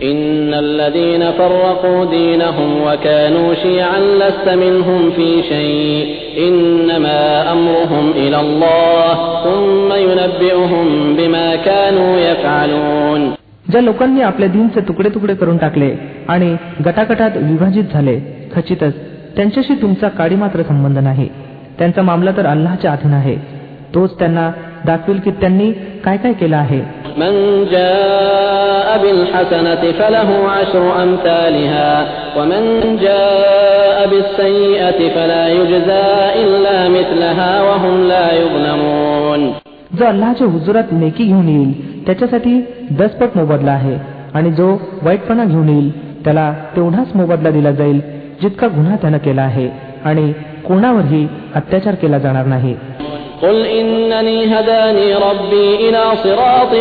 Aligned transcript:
إن 0.00 0.54
الذين 0.54 1.22
فرقوا 1.32 2.04
دينهم 2.06 2.70
وكانوا 2.82 3.54
شيعا 3.54 4.00
لست 4.20 4.48
منهم 4.48 5.10
في 5.10 5.42
شيء 5.42 6.04
إنما 6.38 7.52
أمرهم 7.52 8.10
إلى 8.10 8.40
الله 8.40 9.14
ثم 9.44 9.88
ينبئهم 10.06 10.86
بما 11.16 11.56
كانوا 11.58 12.12
يفعلون 12.18 13.22
ज्या 13.70 13.80
लोकांनी 13.80 14.20
आपल्या 14.22 14.48
दिनचे 14.48 14.80
तुकडे 14.80 15.08
तुकडे 15.08 15.34
करून 15.34 15.56
टाकले 15.56 15.90
आणि 16.28 16.54
गटागटात 16.86 17.36
विभाजित 17.36 17.84
झाले 17.92 18.18
खचितच 18.54 18.94
त्यांच्याशी 19.36 19.74
तुमचा 19.82 20.08
काडी 20.08 20.36
मात्र 20.36 20.62
संबंध 20.62 20.98
नाही 20.98 21.28
त्यांचा 21.78 22.02
मामला 22.02 22.30
तर 22.36 22.46
अल्लाच्या 22.46 22.92
अधीन 22.92 23.14
आहे 23.14 23.36
तोच 23.94 24.18
त्यांना 24.18 24.50
दाखवेल 24.86 25.20
की 25.20 25.30
त्यांनी 25.30 25.72
काय 26.04 26.16
काय 26.16 26.32
केलं 26.32 26.56
आहे 26.56 26.80
من 27.18 27.34
جاء 27.72 28.88
بالحسنة 29.02 29.82
فله 29.92 30.30
عشر 30.48 30.84
أمثالها 31.02 31.90
ومن 32.36 32.62
جاء 32.96 33.98
بالسيئة 34.10 35.00
فلا 35.14 35.44
يجزى 35.48 36.08
إلا 36.42 36.76
مثلها 36.88 37.52
وهم 37.62 37.94
لا 38.08 38.26
يظلمون 38.32 39.40
जो 39.98 40.04
अल्लाच्या 40.04 40.46
हुजुरात 40.46 40.92
नेकी 40.92 41.24
घेऊन 41.24 41.48
येईल 41.48 41.70
त्याच्यासाठी 42.06 42.54
दसपट 42.98 43.36
मोबदला 43.36 43.70
आहे 43.70 43.96
आणि 44.34 44.50
जो 44.52 44.68
वाईटपणा 45.02 45.44
घेऊन 45.44 45.68
येईल 45.68 45.90
त्याला 46.24 46.52
तेवढाच 46.76 47.14
मोबदला 47.14 47.50
दिला 47.50 47.70
जाईल 47.72 48.00
जितका 48.42 48.66
गुन्हा 48.68 48.96
त्यानं 48.96 49.18
केला 49.18 49.42
आहे 49.42 49.68
आणि 50.04 50.32
कोणावरही 50.66 51.26
अत्याचार 51.54 51.94
केला 51.94 52.18
जाणार 52.18 52.46
नाही 52.46 52.74
قل 53.42 53.56
إنني 53.78 54.38
هداني 54.54 55.08
ربي 55.28 55.68
إلى 55.88 56.02
صراط 56.24 56.72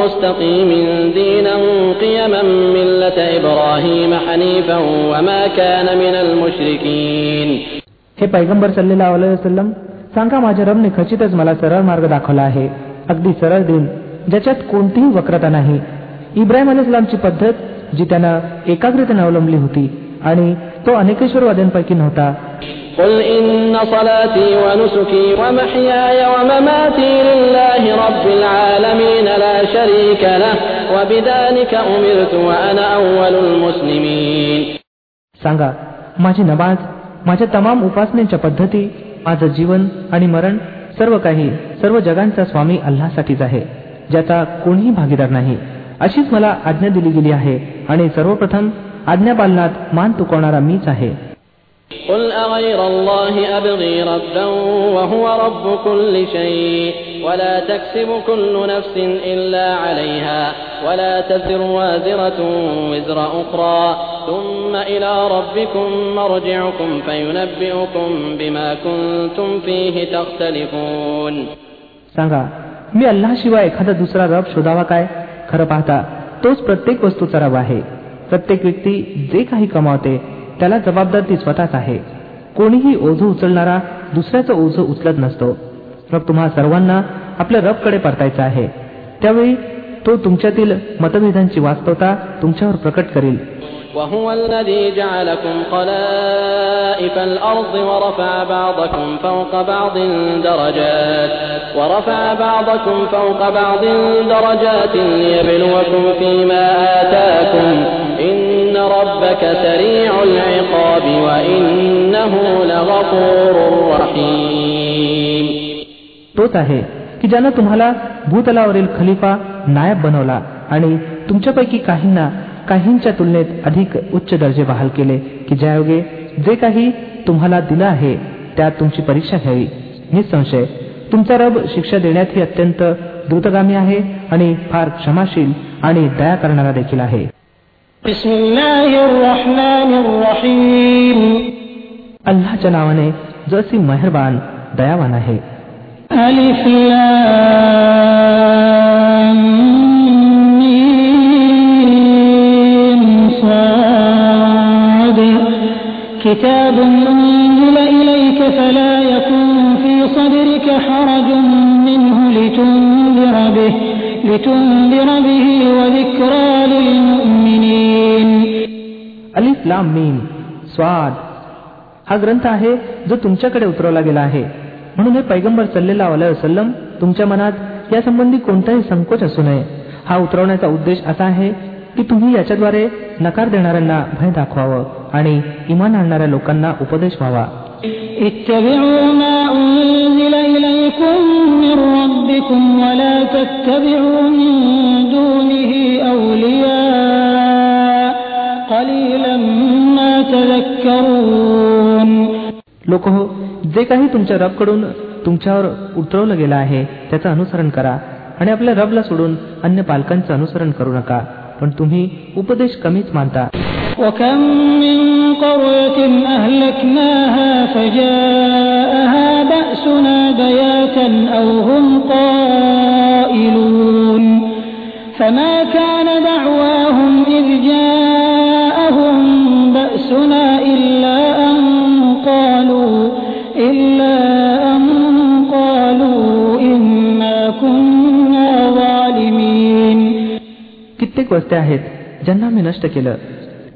مستقيم 0.00 0.70
دينا 1.14 1.54
قيما 2.00 2.42
ملة 2.76 3.18
إبراهيم 3.38 4.10
حنيفا 4.26 4.78
وما 5.10 5.40
كان 5.58 5.86
من 5.98 6.14
المشركين 6.24 7.48
हे 8.18 8.26
पैगंबर 8.26 8.70
सल्लेला 8.70 9.06
वसलम 9.10 9.68
सांगा 10.14 10.38
माझ्या 10.40 10.64
रबने 10.64 10.88
खचितच 10.96 11.34
मला 11.34 11.54
सरळ 11.60 11.80
मार्ग 11.82 12.04
दाखवला 12.08 12.42
आहे 12.42 12.68
अगदी 13.08 13.32
सरळ 13.40 13.62
दिन 13.70 13.86
ज्याच्यात 14.30 14.62
कोणतीही 14.70 15.10
वक्रता 15.14 15.48
नाही 15.48 15.78
इब्राहिम 16.42 16.70
अलाइस्लामची 16.70 17.16
पद्धत 17.24 17.54
जी 17.96 18.04
त्यानं 18.10 18.70
एकाग्रतेने 18.72 19.22
अवलंबली 19.22 19.56
होती 19.56 19.84
आणि 20.22 20.54
तो 20.86 20.92
अनेकेश्वरवाद्यांपैकी 20.94 21.94
नव्हता 21.94 22.28
قل 22.98 23.12
إن 23.36 23.74
صلاتي 23.94 24.48
ونسكي 24.64 25.26
ومحياي 25.40 26.18
ومماتي 26.34 27.12
لله 27.28 27.82
رب 28.06 28.24
العالمين 28.38 29.26
لا 29.44 29.56
شريك 29.74 30.22
له 30.42 30.56
وبذلك 30.94 31.72
أمرت 31.74 32.32
وأنا 32.34 32.86
أول 32.96 33.34
المسلمين 33.46 34.60
सांगा 35.40 35.70
माझी 36.18 36.42
नमाज 36.42 36.76
माझ्या 37.26 37.46
तमाम 37.54 37.82
उपासनेच्या 37.86 38.38
पद्धती 38.38 38.84
माझं 39.24 39.46
जीवन 39.56 39.86
आणि 40.12 40.26
मरण 40.26 40.56
सर्व 40.98 41.18
काही 41.18 41.50
सर्व 41.82 41.98
जगांचा 42.00 42.44
स्वामी 42.44 42.78
अल्लासाठीच 42.84 43.42
आहे 43.42 43.60
ज्याचा 44.10 44.42
कोणीही 44.64 44.90
भागीदार 44.90 45.30
नाही 45.30 45.56
अशीच 46.00 46.32
मला 46.32 46.54
आज्ञा 46.64 46.88
दिली 46.88 47.10
गेली 47.10 47.32
आहे 47.32 47.58
आणि 47.88 48.08
सर्वप्रथम 48.08 48.68
आज्ञापालनात 49.08 49.94
मान 49.94 50.12
तुकवणारा 50.18 50.60
मीच 50.60 50.88
आहे 50.88 51.12
قل 52.08 52.32
أغير 52.32 52.86
الله 52.86 53.34
أبغي 53.58 54.02
ربا 54.02 54.44
وهو 54.96 55.24
رب 55.46 55.64
كل 55.84 56.14
شيء 56.32 56.94
ولا 57.26 57.60
تكسب 57.60 58.08
كل 58.26 58.54
نفس 58.68 58.94
إلا 59.32 59.74
عليها 59.74 60.52
ولا 60.86 61.20
تزر 61.20 61.60
وازرة 61.60 62.40
وزر 62.90 63.18
أخرى 63.40 63.96
ثم 64.26 64.72
إلى 64.76 65.12
ربكم 65.28 65.88
مرجعكم 66.16 66.90
فينبئكم 67.06 68.08
بما 68.38 68.68
كنتم 68.74 69.60
فيه 69.60 69.96
تختلفون 70.12 71.34
सांगा 72.16 72.42
मी 72.94 73.04
अल्लाशिवाय 73.04 73.66
एखादा 73.66 73.92
दुसरा 74.02 74.24
रब 74.26 74.44
शोधावा 74.54 74.82
काय 74.82 75.04
खरं 75.50 75.64
पाहता 75.64 75.96
तोच 76.44 76.58
प्रत्येक 76.66 77.04
वस्तूचा 77.04 77.38
रब 77.46 77.54
आहे 77.56 77.80
प्रत्येक 78.28 78.64
व्यक्ती 78.64 79.28
जे 79.32 79.42
काही 79.42 79.66
कमावते 79.66 80.16
त्याला 80.60 80.78
जबाबदार 80.78 81.20
ती 81.20 81.36
स्वतःच 81.36 81.74
आहे 81.74 81.98
कोणीही 82.56 82.94
ओझं 82.96 83.24
उचलणारा 83.26 83.78
दुसऱ्याचं 84.14 84.54
ओझं 84.54 84.82
उचलत 84.82 85.18
नसतो 85.18 85.56
मग 86.12 86.28
तुम्हा 86.28 86.48
सर्वांना 86.48 87.00
आपल्या 87.38 87.60
रबकडे 87.60 87.98
परतायचं 87.98 88.42
आहे 88.42 88.66
त्यावेळी 89.22 89.54
तो 90.06 90.16
तुमच्यातील 90.16 90.74
मतभेदांची 91.00 91.60
वास्तवता 91.60 92.14
तुमच्यावर 92.42 92.76
प्रकट 92.76 93.12
करील 93.14 93.36
وهو 93.94 94.32
الذي 94.32 94.90
جعلكم 94.90 95.62
خلائف 95.70 97.18
الأرض 97.18 97.74
ورفع 97.74 98.44
بعضكم 98.44 99.16
فوق 99.22 99.52
بعض 99.62 99.98
درجات 100.44 101.30
ورفع 101.76 102.32
بعضكم 102.34 103.06
فوق 103.06 103.48
بعض 103.50 103.84
درجات 104.28 104.96
ليبلوكم 104.96 106.12
فيما 106.18 106.64
آتاكم 107.00 107.64
إن 107.66 107.87
ربك 109.38 109.42
سريع 109.66 110.12
العقاب 110.22 111.04
وإنه 111.26 112.32
لغفور 112.64 113.54
رحيم 113.94 115.46
तोच 116.38 116.54
आहे 116.56 116.80
की 117.20 117.28
ज्यानं 117.28 117.50
तुम्हाला 117.56 117.92
भूतलावरील 118.28 118.86
खलिफा 118.98 119.32
नायब 119.68 120.00
बनवला 120.02 120.40
आणि 120.70 120.96
तुमच्यापैकी 121.28 121.78
काहींना 121.78 122.28
काहींच्या 122.68 123.12
तुलनेत 123.18 123.46
अधिक 123.66 123.96
उच्च 124.14 124.34
दर्जे 124.40 124.64
बहाल 124.64 124.88
केले 124.88 125.18
की 125.48 125.56
ज्यायोगे 125.56 126.00
जे 126.46 126.54
काही 126.54 126.90
तुम्हाला 127.26 127.60
दिलं 127.60 127.84
आहे 127.84 128.14
त्यात 128.56 128.72
तुमची 128.80 129.02
परीक्षा 129.02 129.36
घ्यावी 129.36 129.66
निसंशय 130.12 130.64
तुमचा 131.12 131.38
रब 131.38 131.58
शिक्षा 131.74 131.98
देण्यातही 131.98 132.42
अत्यंत 132.42 132.82
द्रुतगामी 133.28 133.74
आहे 133.74 134.00
आणि 134.32 134.54
फार 134.72 134.88
क्षमाशील 134.98 135.52
आणि 135.82 136.08
दया 136.18 136.34
करणारा 136.34 136.72
देखील 136.72 137.00
आहे 137.00 137.26
بسم 138.02 138.30
الله 138.30 138.90
الرحمن 139.08 139.90
الرحيم 140.04 141.18
अल्लाच्या 142.30 142.70
नावाने 142.70 143.08
जो 143.50 143.56
असी 143.56 143.76
मेहरबान 143.90 144.38
दयावान 144.78 145.12
आहे 145.20 145.38
ألف 146.28 146.62
لام 148.14 149.40
ميم 151.94 153.02
صاد 153.42 155.18
كتاب 156.24 156.76
أنزل 157.10 157.76
إليك 157.78 158.38
فلا 158.56 158.94
يكن 159.12 159.48
في 159.82 159.94
صدرك 160.16 160.66
حرج 160.86 161.28
منه 161.86 162.16
لتنذر 162.36 163.36
به 163.56 163.74
لتنذر 164.28 165.08
به 165.20 165.46
وذكرى 165.78 166.66
للمؤمنين 166.66 168.28
अलिफ 169.36 169.66
लाम 169.66 169.86
मीम 169.94 170.18
स्वाद 170.74 171.12
हा 172.08 172.16
ग्रंथ 172.16 172.46
आहे 172.46 172.76
जो 173.08 173.16
तुमच्याकडे 173.16 173.66
उतरवला 173.66 174.00
गेला 174.00 174.20
आहे 174.20 174.44
म्हणून 174.96 175.12
हे 175.12 175.22
पैगंबर 175.22 175.64
सल्लेला 175.64 176.08
वसलम 176.08 176.70
तुमच्या 177.00 177.26
मनात 177.26 177.52
यासंबंधी 177.92 178.38
कोणताही 178.38 178.82
संकोच 178.82 179.22
असू 179.22 179.42
नये 179.42 179.64
हा 180.06 180.16
उतरवण्याचा 180.16 180.66
उद्देश 180.66 180.98
असा 181.06 181.24
आहे 181.24 181.52
की 181.96 182.02
तुम्ही 182.02 182.34
याच्याद्वारे 182.34 182.88
नकार 183.20 183.48
देणाऱ्यांना 183.48 184.04
भय 184.20 184.30
दाखवावं 184.30 184.84
आणि 185.12 185.40
इमान 185.68 185.94
आणणाऱ्या 185.94 186.26
लोकांना 186.26 186.72
उपदेश 186.80 187.12
व्हावा 187.20 187.46
ربكم 192.28 192.62
ولا 192.80 193.16
تتبعوا 193.34 194.22
من 194.30 194.52
دونه 195.14 195.72
أولياء 196.14 198.12
قليلا 198.72 199.34
ما 199.96 200.12
تذكرون 200.32 202.10
लोक 202.88 203.04
हो 203.08 203.22
जे 203.74 203.82
काही 203.84 204.06
तुमच्या 204.12 204.36
रबकडून 204.38 204.80
तुमच्यावर 205.26 205.64
उतरवलं 205.96 206.36
गेलं 206.38 206.56
आहे 206.56 206.84
त्याचं 207.10 207.28
अनुसरण 207.30 207.68
करा 207.68 207.94
आणि 208.40 208.50
आपल्या 208.50 208.74
रबला 208.74 209.02
सोडून 209.02 209.32
अन्य 209.62 209.82
पालकांचं 209.82 210.34
अनुसरण 210.34 210.70
करू 210.70 210.92
नका 210.92 211.18
पण 211.60 211.68
तुम्ही 211.70 212.02
उपदेश 212.36 212.72
कमीच 212.84 213.08
मानता 213.14 213.44
وكم 213.98 214.38
من 214.82 214.98
قرية 215.34 215.98
أهلكناها 216.28 217.50
فجاءها 217.66 218.24
بأسنا 218.24 218.57
بياتا 220.78 221.08
أو 221.38 221.48
هم 221.68 221.86
قائلون 222.14 224.24
فما 225.18 225.54
كان 225.76 226.08
دعواهم 226.30 227.12
إذ 227.36 227.46
جاءهم 227.70 229.16
بأسنا 229.74 230.44
إلا 230.74 231.18
أن 231.50 231.56
قالوا 232.26 232.96
إلا 233.68 234.16
أن 234.74 234.82
قالوا 235.52 236.60
إنا 236.60 237.36
كنا 237.60 238.48
ظالمين 238.80 239.98
कित्येक 241.00 241.28
वस्त्या 241.32 241.58
आहेत 241.58 241.80
ज्यांना 242.24 242.46
आम्ही 242.46 242.62
नष्ट 242.62 242.86
केलं 242.94 243.14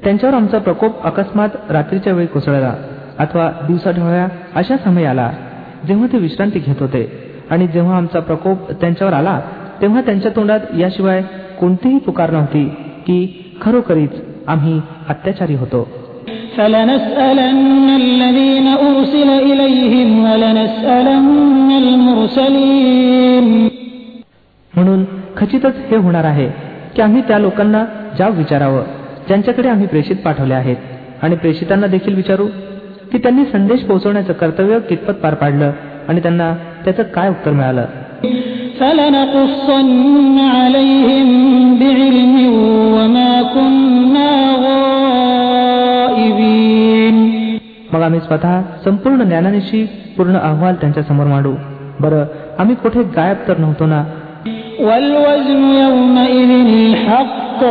त्यांच्यावर 0.03 0.35
आमचा 0.35 0.57
प्रकोप 0.67 0.93
अकस्मात 1.03 1.49
रात्रीच्या 1.71 2.13
वेळी 2.13 2.27
कोसळला 2.33 2.73
अथवा 3.19 3.51
दिवसा 3.67 3.91
ढवळ्या 3.91 4.27
अशा 4.55 4.77
समय 4.85 5.05
आला 5.05 5.29
जेव्हा 5.88 6.06
ते 6.12 6.18
विश्रांती 6.18 6.58
घेत 6.58 6.74
होते 6.80 7.08
आणि 7.50 7.66
जेव्हा 7.66 7.96
आमचा 7.96 8.20
प्रकोप 8.20 8.70
त्यांच्यावर 8.70 9.12
आला 9.12 9.40
तेव्हा 9.82 10.00
त्यांच्या 10.00 10.30
तोंडात 10.36 10.60
याशिवाय 10.78 11.22
कोणतीही 11.60 11.98
पुकार 11.98 12.30
नव्हती 12.30 12.64
की 13.06 13.44
खरोखरीच 13.62 14.10
आम्ही 14.46 14.80
अत्याचारी 15.08 15.54
होतो. 15.54 15.88
म्हणून 24.76 25.04
खचितच 25.36 25.76
हे 25.90 25.96
होणार 25.96 26.24
आहे 26.24 26.48
की 26.96 27.02
आम्ही 27.02 27.22
त्या 27.28 27.38
लोकांना 27.38 27.84
जाव 28.18 28.32
विचारावं 28.32 28.82
ज्यांच्याकडे 29.28 29.68
आम्ही 29.68 29.86
प्रेषित 29.86 30.16
पाठवले 30.16 30.54
आहेत. 30.54 30.76
आणि 31.22 31.36
प्रेषितांना 31.36 31.86
देखील 31.86 32.14
विचारू 32.14 32.46
की 33.11 33.17
त्यांनी 33.17 33.45
संदेश 33.45 33.83
पोहोचवण्याचं 33.83 34.33
कर्तव्य 34.33 34.79
कितपत 34.79 35.13
पार 35.13 35.33
पाडलं 35.33 35.71
आणि 36.07 36.21
त्यांना 36.21 36.53
त्याचं 36.85 37.03
काय 37.03 37.29
उत्तर 37.29 37.51
मिळालं 37.51 37.85
मग 47.93 48.01
आम्ही 48.01 48.19
स्वतः 48.19 48.61
संपूर्ण 48.85 49.23
ज्ञानानिशी 49.23 49.83
पूर्ण 50.17 50.37
अहवाल 50.37 50.75
त्यांच्या 50.75 51.03
समोर 51.03 51.25
मांडू 51.25 51.53
बरं 51.99 52.25
आम्ही 52.59 52.75
कुठे 52.75 53.03
गायब 53.15 53.47
तर 53.47 53.57
नव्हतो 53.57 53.85
ना 53.85 54.03
والوزن 54.79 55.63
يومئذ 55.77 56.51
الحق 56.67 57.61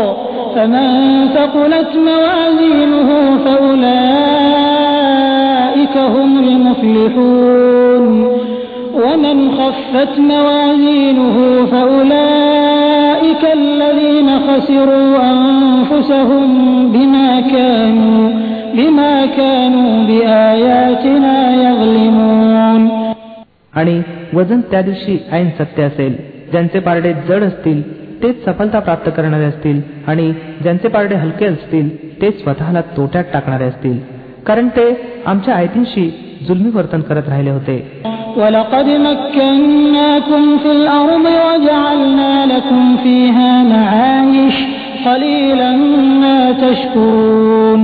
فمن 0.55 0.89
ثقلت 1.35 1.93
موازينه 1.99 3.09
فأولئك 3.45 5.02
هم 5.97 6.39
المفلحون 6.39 8.27
ومن 8.95 9.51
خفت 9.51 10.19
موازينه 10.19 11.37
فأولئك 11.67 13.43
الذين 13.55 14.29
خسروا 14.39 15.17
أنفسهم 15.33 16.49
بما 16.93 17.41
كانوا 17.41 18.31
بما 18.75 19.27
كانوا 19.27 20.07
بآياتنا 20.09 21.37
يظلمون 21.65 22.83
आणि 23.75 24.01
वजन 24.35 24.61
त्या 24.61 24.81
दिवशी 24.83 25.17
ऐन 25.33 25.49
सत्य 25.59 25.83
असेल 25.83 26.15
ज्यांचे 26.51 26.79
पारडे 26.79 27.13
जड 27.29 27.43
असतील 27.43 27.83
तेच 28.23 28.45
सफलता 28.45 28.79
प्राप्त 28.79 29.11
करणारे 29.17 29.45
असतील 29.45 29.81
आणि 30.07 30.33
ज्यांचे 30.63 30.89
पारडे 30.89 31.15
हलके 31.15 31.47
असतील 31.47 31.89
तेच 32.23 32.43
स्वतःला 32.43 32.81
तोट्यात 32.97 33.25
टाकणारे 33.33 33.65
असतील 33.65 33.99
कारण 34.47 34.69
ते 34.69 34.87
आमच्या 35.27 35.55
आयतींशी 35.55 36.11
जुलमी 36.49 36.71
वर्तन 36.75 37.01
करत 37.01 37.29
राहिले 37.29 37.51
होते 37.51 37.77
ولقد 38.37 38.89
مكناكم 39.09 40.59
في 40.59 40.71
الأرض 40.73 41.25
وجعلنا 41.45 42.47
لكم 42.47 42.97
فيها 42.97 43.51
معايش 43.63 44.57
قليلا 45.07 45.71
ما 46.23 46.39
تشكرون 46.53 47.81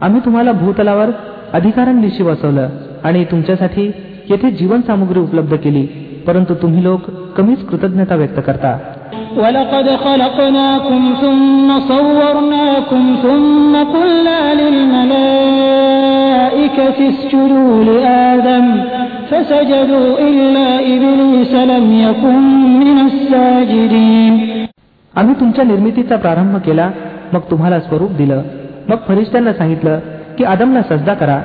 आम्ही 0.00 0.20
तुम्हाला 0.24 0.52
भूतलावर 0.52 1.10
अधिकारांविषयी 1.52 2.26
वसवलं 2.26 2.68
आणि 3.04 3.24
तुमच्यासाठी 3.24 3.86
येथे 4.30 4.50
जीवन 4.50 4.80
सामुग्री 4.80 5.20
उपलब्ध 5.20 5.54
केली 5.54 5.82
परंतु 6.26 6.54
तुम्ही 6.54 6.84
लोक 6.84 7.10
कमीच 7.36 7.64
कृतज्ञता 7.64 8.14
व्यक्त 8.14 8.40
करता 8.46 8.78
ولقد 9.36 9.86
خلقناكم 9.96 11.02
ثم 11.22 11.68
صورناكم 11.92 13.02
ثم 13.22 13.72
قلنا 13.94 14.40
للملائكة 15.58 16.98
اسجدوا 17.10 17.72
لآدم 17.88 18.66
فسجدوا 19.30 20.08
إلا 20.28 20.68
إبليس 20.94 21.52
لم 21.72 21.86
يكن 22.06 22.42
من 22.82 22.96
الساجدين 23.08 24.34
आम्ही 25.14 25.34
तुमच्या 25.40 25.64
निर्मितीचा 25.64 26.16
प्रारंभ 26.16 26.54
केला 26.66 26.86
मग 27.32 27.40
तुम्हाला 27.50 27.78
स्वरूप 27.80 28.10
दिलं 28.16 28.42
मग 28.88 28.98
फरिश्त्यांना 29.08 29.52
सांगितलं 29.52 29.94
की 30.38 30.42
आदमला 30.44 30.82
सजदा 30.90 31.14
करा 31.14 31.38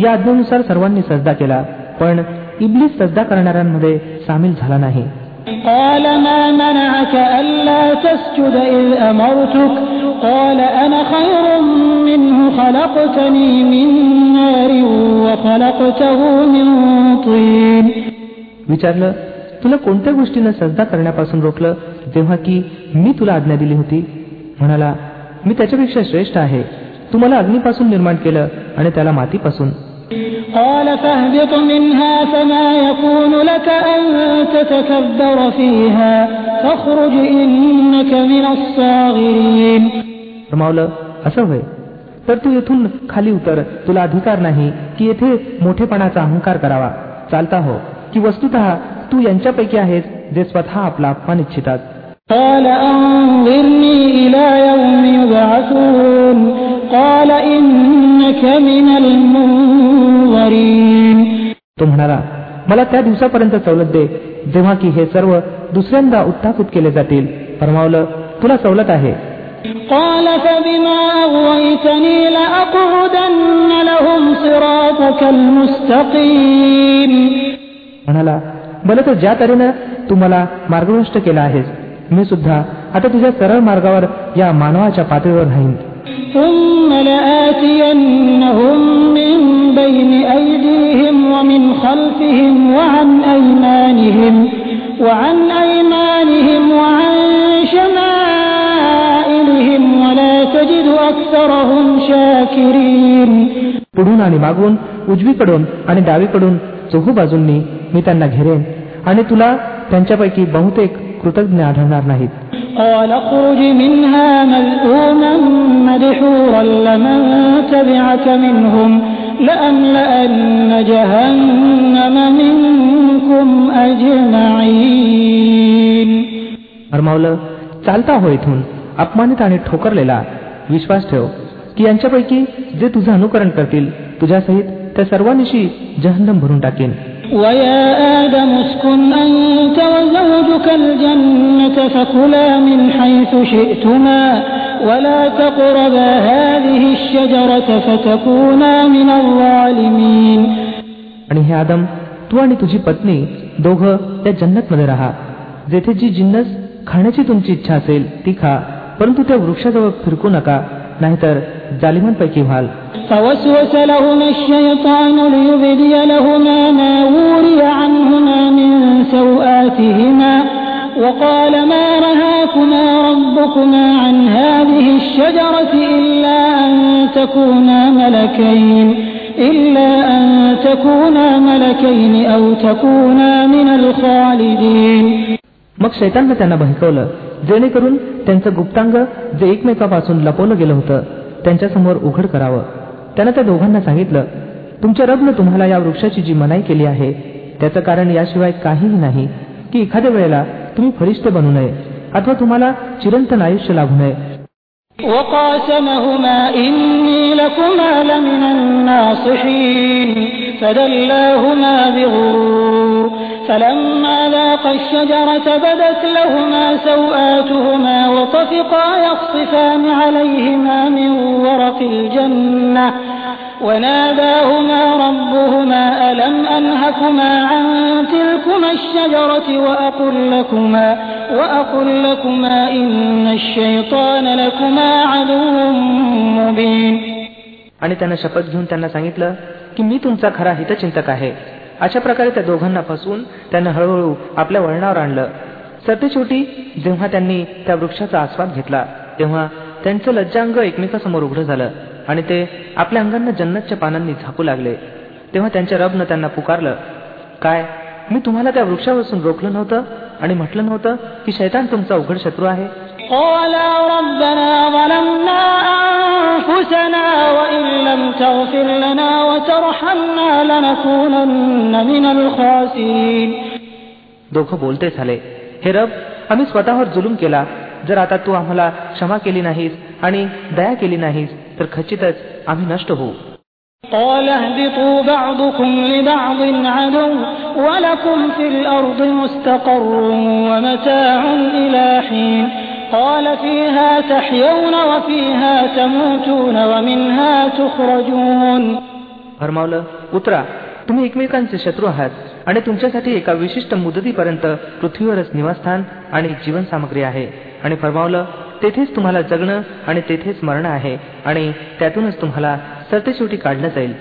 या 0.00 0.10
आज्ञेनुसार 0.12 0.60
सर्वांनी 0.68 1.02
सजदा 1.10 1.32
केला 1.32 1.60
पण 2.00 2.14
इबलीस 2.60 2.92
सजदा 2.98 3.22
करणाऱ्यांमध्ये 3.30 3.94
सामील 4.26 4.52
झाला 4.60 4.78
नाही 4.78 5.04
قال 5.64 6.02
ما 6.20 6.40
منعك 6.52 7.14
ألا 7.40 7.94
تسجد 7.94 8.54
إذ 8.54 8.86
أمرتك 9.10 9.74
قال 10.22 10.60
أنا 10.60 11.00
خير 11.04 11.44
منه 12.04 12.38
خلقتني 12.50 13.64
من 13.64 13.88
نار 14.34 14.70
وخلقته 15.24 16.20
من 16.46 16.66
طين 17.16 17.86
विचारलं 18.68 19.12
तुला 19.64 19.76
कोणत्या 19.76 20.12
गोष्टीनं 20.12 20.52
सजदा 20.52 20.84
करण्यापासून 20.84 21.40
रोखलं 21.40 21.74
जेव्हा 22.14 22.36
की 22.36 22.62
मी 22.94 23.12
तुला 23.12 23.32
आज्ञा 23.32 23.56
दिली 23.56 23.74
होती 23.74 24.04
म्हणाला 24.60 24.94
मी 25.46 25.54
त्याच्यापेक्षा 25.54 26.00
श्रेष्ठ 26.10 26.36
आहे 26.38 26.62
तू 27.12 27.18
मला 27.18 27.36
अग्नीपासून 27.36 27.90
निर्माण 27.90 28.16
केलं 28.16 28.48
आणि 28.76 28.90
त्याला 28.90 29.12
मातीपासून 29.12 29.68
قال 30.54 30.98
فاهبط 30.98 31.52
منها 31.54 32.24
فما 32.24 32.66
يكون 32.78 33.32
لك 33.42 33.68
أن 33.68 34.02
تتكبر 34.54 35.50
فيها 35.50 36.26
فاخرج 36.62 37.12
إنك 37.12 38.12
من 38.32 38.44
الصاغرين 38.46 39.82
रमावलं 40.52 40.88
असं 41.26 41.42
होय 41.46 41.60
तर 42.28 42.36
तू 42.44 42.50
येथून 42.52 42.86
खाली 43.10 43.30
उतर 43.30 43.62
तुला 43.86 44.02
अधिकार 44.02 44.38
नाही 44.38 44.70
की 44.98 45.06
येथे 45.06 45.30
मोठेपणाचा 45.62 46.20
अहंकार 46.20 46.56
करावा 46.56 46.90
चालता 47.30 47.58
हो 47.58 47.74
की 48.14 48.20
वस्तुत 48.20 48.56
तू 49.12 49.20
यांच्यापैकी 49.20 49.76
आहेस 49.76 50.04
जे 50.34 50.44
स्वतः 50.44 50.78
आपला 50.80 51.08
अपमान 51.08 51.40
इच्छितात 51.40 51.78
قال 52.30 52.66
أنظرني 52.66 53.96
إلى 54.20 54.44
يوم 54.68 55.04
يبعثون 55.18 56.38
قال 56.92 57.30
إنك 57.30 58.44
من 58.68 58.86
المنظرين 58.96 59.87
तो 61.79 61.85
म्हणाला 61.85 62.19
मला 62.67 62.83
त्या 62.83 63.01
दिवसापर्यंत 63.01 63.51
सवलत 63.65 63.85
दे 63.85 64.07
जेव्हा 64.53 64.73
की 64.73 64.87
हे 64.87 65.05
सर्व 65.05 65.39
दुसऱ्यांदा 65.73 66.23
उत्थापित 66.23 66.65
केले 66.73 66.91
जातील. 66.91 67.27
फरमावलं 67.61 68.05
तुला 68.43 68.57
सवलत 68.57 68.89
आहे. 68.89 69.29
म्हणाला 78.07 78.39
बल 78.85 78.97
तर 79.05 79.13
ज्या 79.13 79.33
तऱ्हेनं 79.39 79.71
तू 80.09 80.15
मला 80.15 80.45
मार्गभ्रष्ट 80.69 81.17
केला 81.17 81.41
आहेस 81.41 81.65
मी 82.11 82.25
सुद्धा 82.25 82.63
आता 82.93 83.07
तुझ्या 83.07 83.31
सरळ 83.31 83.59
मार्गावर 83.59 84.05
या 84.37 84.51
मानवाच्या 84.51 85.03
पातळीवर 85.03 85.43
राहीन. 85.43 85.73
ثم 86.34 86.90
لآتينهم 87.08 88.78
من 89.14 89.36
بين 89.74 90.12
أيديهم 90.36 91.16
ومن 91.32 91.62
خلفهم 91.74 92.54
وعن 92.74 93.08
أيمانهم 93.34 94.34
وعن 95.00 95.36
أيمانهم 95.62 96.62
وعن 96.72 97.14
شمائلهم 98.54 99.82
ولا 100.02 100.34
تجد 100.56 100.86
أكثرهم 101.10 101.86
شاكرين 102.08 103.32
पुढून 103.96 104.20
आणि 104.20 104.38
मागून 104.38 104.72
उजवीकडून 105.08 105.62
आणि 105.88 106.00
डावीकडून 106.00 106.54
चोहू 106.92 107.12
बाजूंनी 107.12 107.58
मी 107.94 108.00
त्यांना 108.00 108.26
घेरेन 108.26 108.62
आणि 109.06 109.22
तुला 109.30 109.56
त्यांच्यापैकी 109.90 110.44
बहुतेक 110.44 110.90
कृतज्ञ 111.22 111.62
आढळणार 111.62 112.02
नाहीत 112.02 112.32
قال 112.78 113.12
اخرج 113.12 113.60
منها 113.82 114.44
ملؤوما 114.44 115.32
مدحورا 115.88 116.62
لمن 116.86 117.18
تبعك 117.72 118.26
منهم 118.44 118.90
لأملأن 119.40 120.70
جهنم 120.84 122.16
منكم 122.40 123.46
أجمعين 124.84 126.10
फरमावलं 126.92 127.34
चालता 127.86 128.14
हो 128.14 128.28
इथून 128.30 128.60
अपमानित 128.98 129.40
आणि 129.42 129.56
ठोकरलेला 129.66 130.18
विश्वास 130.70 131.10
ठेव 131.10 131.24
की 131.76 131.84
यांच्यापैकी 131.84 132.44
जे 132.80 132.88
तुझं 132.88 133.12
अनुकरण 133.12 133.48
करतील 133.48 133.90
तुझ्यासहित 134.20 134.64
त्या 134.96 135.04
सर्वांनिशी 135.04 135.62
जहन्नम 136.02 136.38
भरून 136.40 136.60
टाकेन 136.60 136.90
ويا 137.32 138.24
آدم 138.24 138.50
اسكن 138.64 139.12
أنت 139.12 139.78
وزوجك 139.94 140.66
الجنة 140.74 141.88
فكلا 141.88 142.58
من 142.58 142.90
حيث 142.90 143.32
شئتما 143.50 144.42
ولا 144.88 145.28
تقربا 145.28 146.10
هذه 146.30 146.82
الشجرة 146.92 147.68
فتكونا 147.86 148.74
من 148.86 149.08
الظالمين 149.10 150.42
आणि 151.30 151.40
हे 151.40 151.54
आदम 151.54 151.84
तू 152.30 152.38
आणि 152.38 152.54
तुझी 152.60 152.78
पत्नी 152.78 153.18
दोघं 153.64 153.96
त्या 154.24 154.32
जन्नत 154.40 154.72
मध्ये 154.72 154.86
राहा 154.86 155.10
जेथे 155.70 155.92
जी 156.00 156.08
जिन्नस 156.08 156.46
खाण्याची 156.86 157.22
तुमची 157.28 157.52
इच्छा 157.52 157.74
असेल 157.74 158.02
ती 158.26 158.32
खा 158.42 158.56
परंतु 159.00 159.22
त्या 159.28 159.36
वृक्षाजवळ 159.36 159.90
फिरकू 160.04 160.28
नका 160.28 160.60
नाहीतर 161.00 161.38
जालिमांपैकी 161.82 162.42
व्हाल 162.42 162.66
فوسوس 163.08 163.74
لهما 163.74 164.28
الشيطان 164.28 165.16
ليبدي 165.34 165.94
لهما 166.04 166.70
ما 166.70 166.97
وقال 171.08 171.54
ما 171.68 171.84
رهاكما 171.98 172.84
ربكما 173.10 173.84
عن 173.98 174.16
هذه 174.28 174.86
الشجرة 174.96 175.72
إلا 175.94 176.38
أن 176.64 176.74
تكونا 177.14 177.80
ملكين 177.90 178.88
إلا 179.38 179.90
أن 180.16 180.24
تكونا 180.64 181.26
ملكين 181.40 182.14
أو 182.26 182.42
تكونا 182.66 183.46
من 183.46 183.68
الخالدين 183.68 185.04
मग 185.78 185.92
शैताननं 186.00 186.34
त्यांना 186.34 186.56
बहकवलं 186.56 187.06
जेणेकरून 187.48 187.96
त्यांचं 188.26 188.54
गुप्तांग 188.56 188.94
जे 189.40 189.50
एकमेकापासून 189.50 190.20
लपवलं 190.24 190.58
गेलं 190.58 190.74
होतं 190.74 191.00
त्यांच्यासमोर 191.44 191.96
उघड 192.02 192.26
करावं 192.26 192.62
त्यानं 193.16 193.30
त्या 193.30 193.44
दोघांना 193.44 193.80
सांगितलं 193.80 194.24
तुमच्या 194.82 195.06
रबनं 195.06 195.32
तुम्हाला 195.38 195.66
या 195.66 195.78
वृक्षाची 195.78 196.22
जी 196.22 196.32
मनाई 196.32 196.60
केली 196.60 196.84
आहे 196.84 197.12
त्याचं 197.60 197.80
कारण 197.80 198.10
याशिवाय 198.10 198.52
काहीही 198.64 198.96
नाही 198.96 199.26
की 199.72 199.80
एखाद्या 199.80 200.10
वेळेला 200.10 200.44
तुम्ही 200.78 200.90
फरिश्ते 200.98 201.30
बनू 201.36 201.50
नये 201.58 201.70
अथवा 202.18 202.34
तुम्हाला 202.40 202.68
चिरंतन 203.02 203.42
आयुष्य 203.48 203.72
लाभू 203.80 203.94
नये 204.02 204.14
وقاسمهما 204.98 206.38
إني 206.54 207.34
لكما 207.34 207.92
لمن 208.02 208.42
الناصحين 208.56 210.28
فدلاهما 210.60 211.90
بغرور 211.90 213.10
فلما 213.48 214.28
ذاقا 214.30 214.70
الشجرة 214.72 215.46
بدت 215.56 216.02
لهما 216.16 216.76
سوآتهما 216.76 218.08
وطفقا 218.08 218.86
يخصفان 219.08 219.82
عليهما 220.00 220.88
من 220.88 221.10
ورق 221.46 221.78
الجنة 221.82 222.86
وناداهما 223.60 224.82
ربهما 225.06 225.84
ألم 226.10 226.46
أنهكما 226.46 227.30
عن 227.44 227.64
تلكما 228.06 228.70
الشجرة 228.70 229.48
وأقل 229.58 230.16
لكما 230.30 230.88
وأقل 231.32 231.88
لكما 232.04 232.70
إن 232.70 233.26
الشيطان 233.26 234.24
لكما 234.36 234.88
عدو 235.02 235.42
مبين 236.38 236.94
आणि 237.82 237.94
त्यांना 237.94 238.16
शपथ 238.16 238.50
घेऊन 238.50 238.64
त्यांना 238.64 238.88
सांगितलं 238.88 239.34
की 239.76 239.82
मी 239.82 239.98
तुमचा 240.04 240.28
खरा 240.34 240.52
हितचिंतक 240.52 241.10
आहे 241.10 241.32
अशा 241.80 242.00
प्रकारे 242.00 242.30
त्या 242.30 242.42
दोघांना 242.42 242.82
फसवून 242.88 243.22
त्यांना 243.50 243.70
हळूहळू 243.70 244.14
आपल्या 244.36 244.60
वळणावर 244.60 244.96
आणलं 244.96 245.26
सरतेशेवटी 245.86 246.42
जेव्हा 246.84 247.06
त्यांनी 247.06 247.44
त्या 247.66 247.74
वृक्षाचा 247.74 248.20
आस्वाद 248.20 248.54
घेतला 248.54 248.84
तेव्हा 249.18 249.46
त्यांचं 249.84 250.12
लज्जांग 250.12 250.56
एकमेकासमोर 250.56 251.22
उघडं 251.22 251.42
झालं 251.42 251.70
आणि 252.09 252.21
ते 252.21 252.49
आपल्या 252.77 253.01
अंगांना 253.01 253.31
जन्नतच्या 253.31 253.77
पानांनी 253.77 254.13
झाकू 254.13 254.43
लागले. 254.43 254.75
तेव्हा 255.33 255.49
त्यांच्या 255.53 255.77
रबनं 255.77 256.03
त्यांना 256.03 256.27
पुकारलं 256.27 256.75
काय 257.41 257.65
मी 258.11 258.19
तुम्हाला 258.19 258.51
त्या 258.51 258.63
वृक्षापासून 258.63 259.21
रोखलं 259.21 259.53
नव्हतं 259.53 259.81
आणि 260.21 260.33
म्हटलं 260.33 260.65
नव्हतं 260.65 260.95
की 261.25 261.31
शैतान 261.31 261.65
तुमचा 261.65 261.95
उघड 261.95 262.17
शत्रू 262.17 262.45
आहे? 262.45 262.67
दोघं 274.31 274.59
बोलते 274.59 274.89
झाले 274.97 275.19
हे 275.65 275.71
रब 275.71 275.89
आम्ही 276.29 276.45
स्वतःवर 276.45 276.83
जुलूम 276.83 277.15
केला. 277.15 277.45
जर 277.87 277.97
आता 277.97 278.17
तू 278.17 278.31
आम्हाला 278.31 278.69
क्षमा 278.69 279.17
केली 279.17 279.41
नाहीस 279.41 279.71
आणि 280.01 280.27
दया 280.55 280.73
केली 280.73 280.95
नाहीस 280.95 281.29
तर 281.58 281.64
खचितच 281.72 282.16
आम्ही 282.48 282.66
नष्ट 282.74 282.92
होऊ 282.92 283.12
قال 283.84 284.28
اهبطوا 284.28 285.02
بعضكم 285.02 285.68
لبعض 285.86 286.40
عدو 286.66 287.10
ولكم 287.56 288.18
في 288.36 288.48
الأرض 288.48 289.00
مستقر 289.02 289.82
ومتاع 290.50 291.20
إلى 291.54 292.02
حين 292.08 292.48
قال 292.92 293.36
فيها 293.36 294.00
تحيون 294.00 294.74
وفيها 294.74 295.54
تموتون 295.76 296.56
ومنها 296.64 297.48
تخرجون 297.48 298.62
फरमावलं 299.40 299.82
उतरा 300.14 300.42
तुम्ही 300.88 301.04
एकमेकांचे 301.04 301.58
शत्रू 301.58 301.86
आहात 301.86 302.10
आणि 302.46 302.60
तुमच्यासाठी 302.60 303.14
एका 303.14 303.32
विशिष्ट 303.32 303.74
मुदतीपर्यंत 303.74 304.46
पृथ्वीवरच 304.80 305.28
निवासस्थान 305.34 305.82
आणि 306.12 306.28
जीवनसामग्री 306.28 307.02
आहे 307.02 307.26
आणि 307.64 307.76
फरमावलं 307.76 308.24
तेथेच 308.62 308.94
तुम्हाला 308.96 309.20
जगणं 309.20 309.60
आणि 309.86 310.00
तेथेच 310.08 310.42
मरणं 310.42 310.68
आहे 310.68 310.96
आणि 311.24 311.50
त्यातूनच 311.78 312.20
तुम्हाला 312.20 312.56
सरतेशेवटी 312.90 313.36
काढलं 313.36 313.68
जाईल 313.68 313.94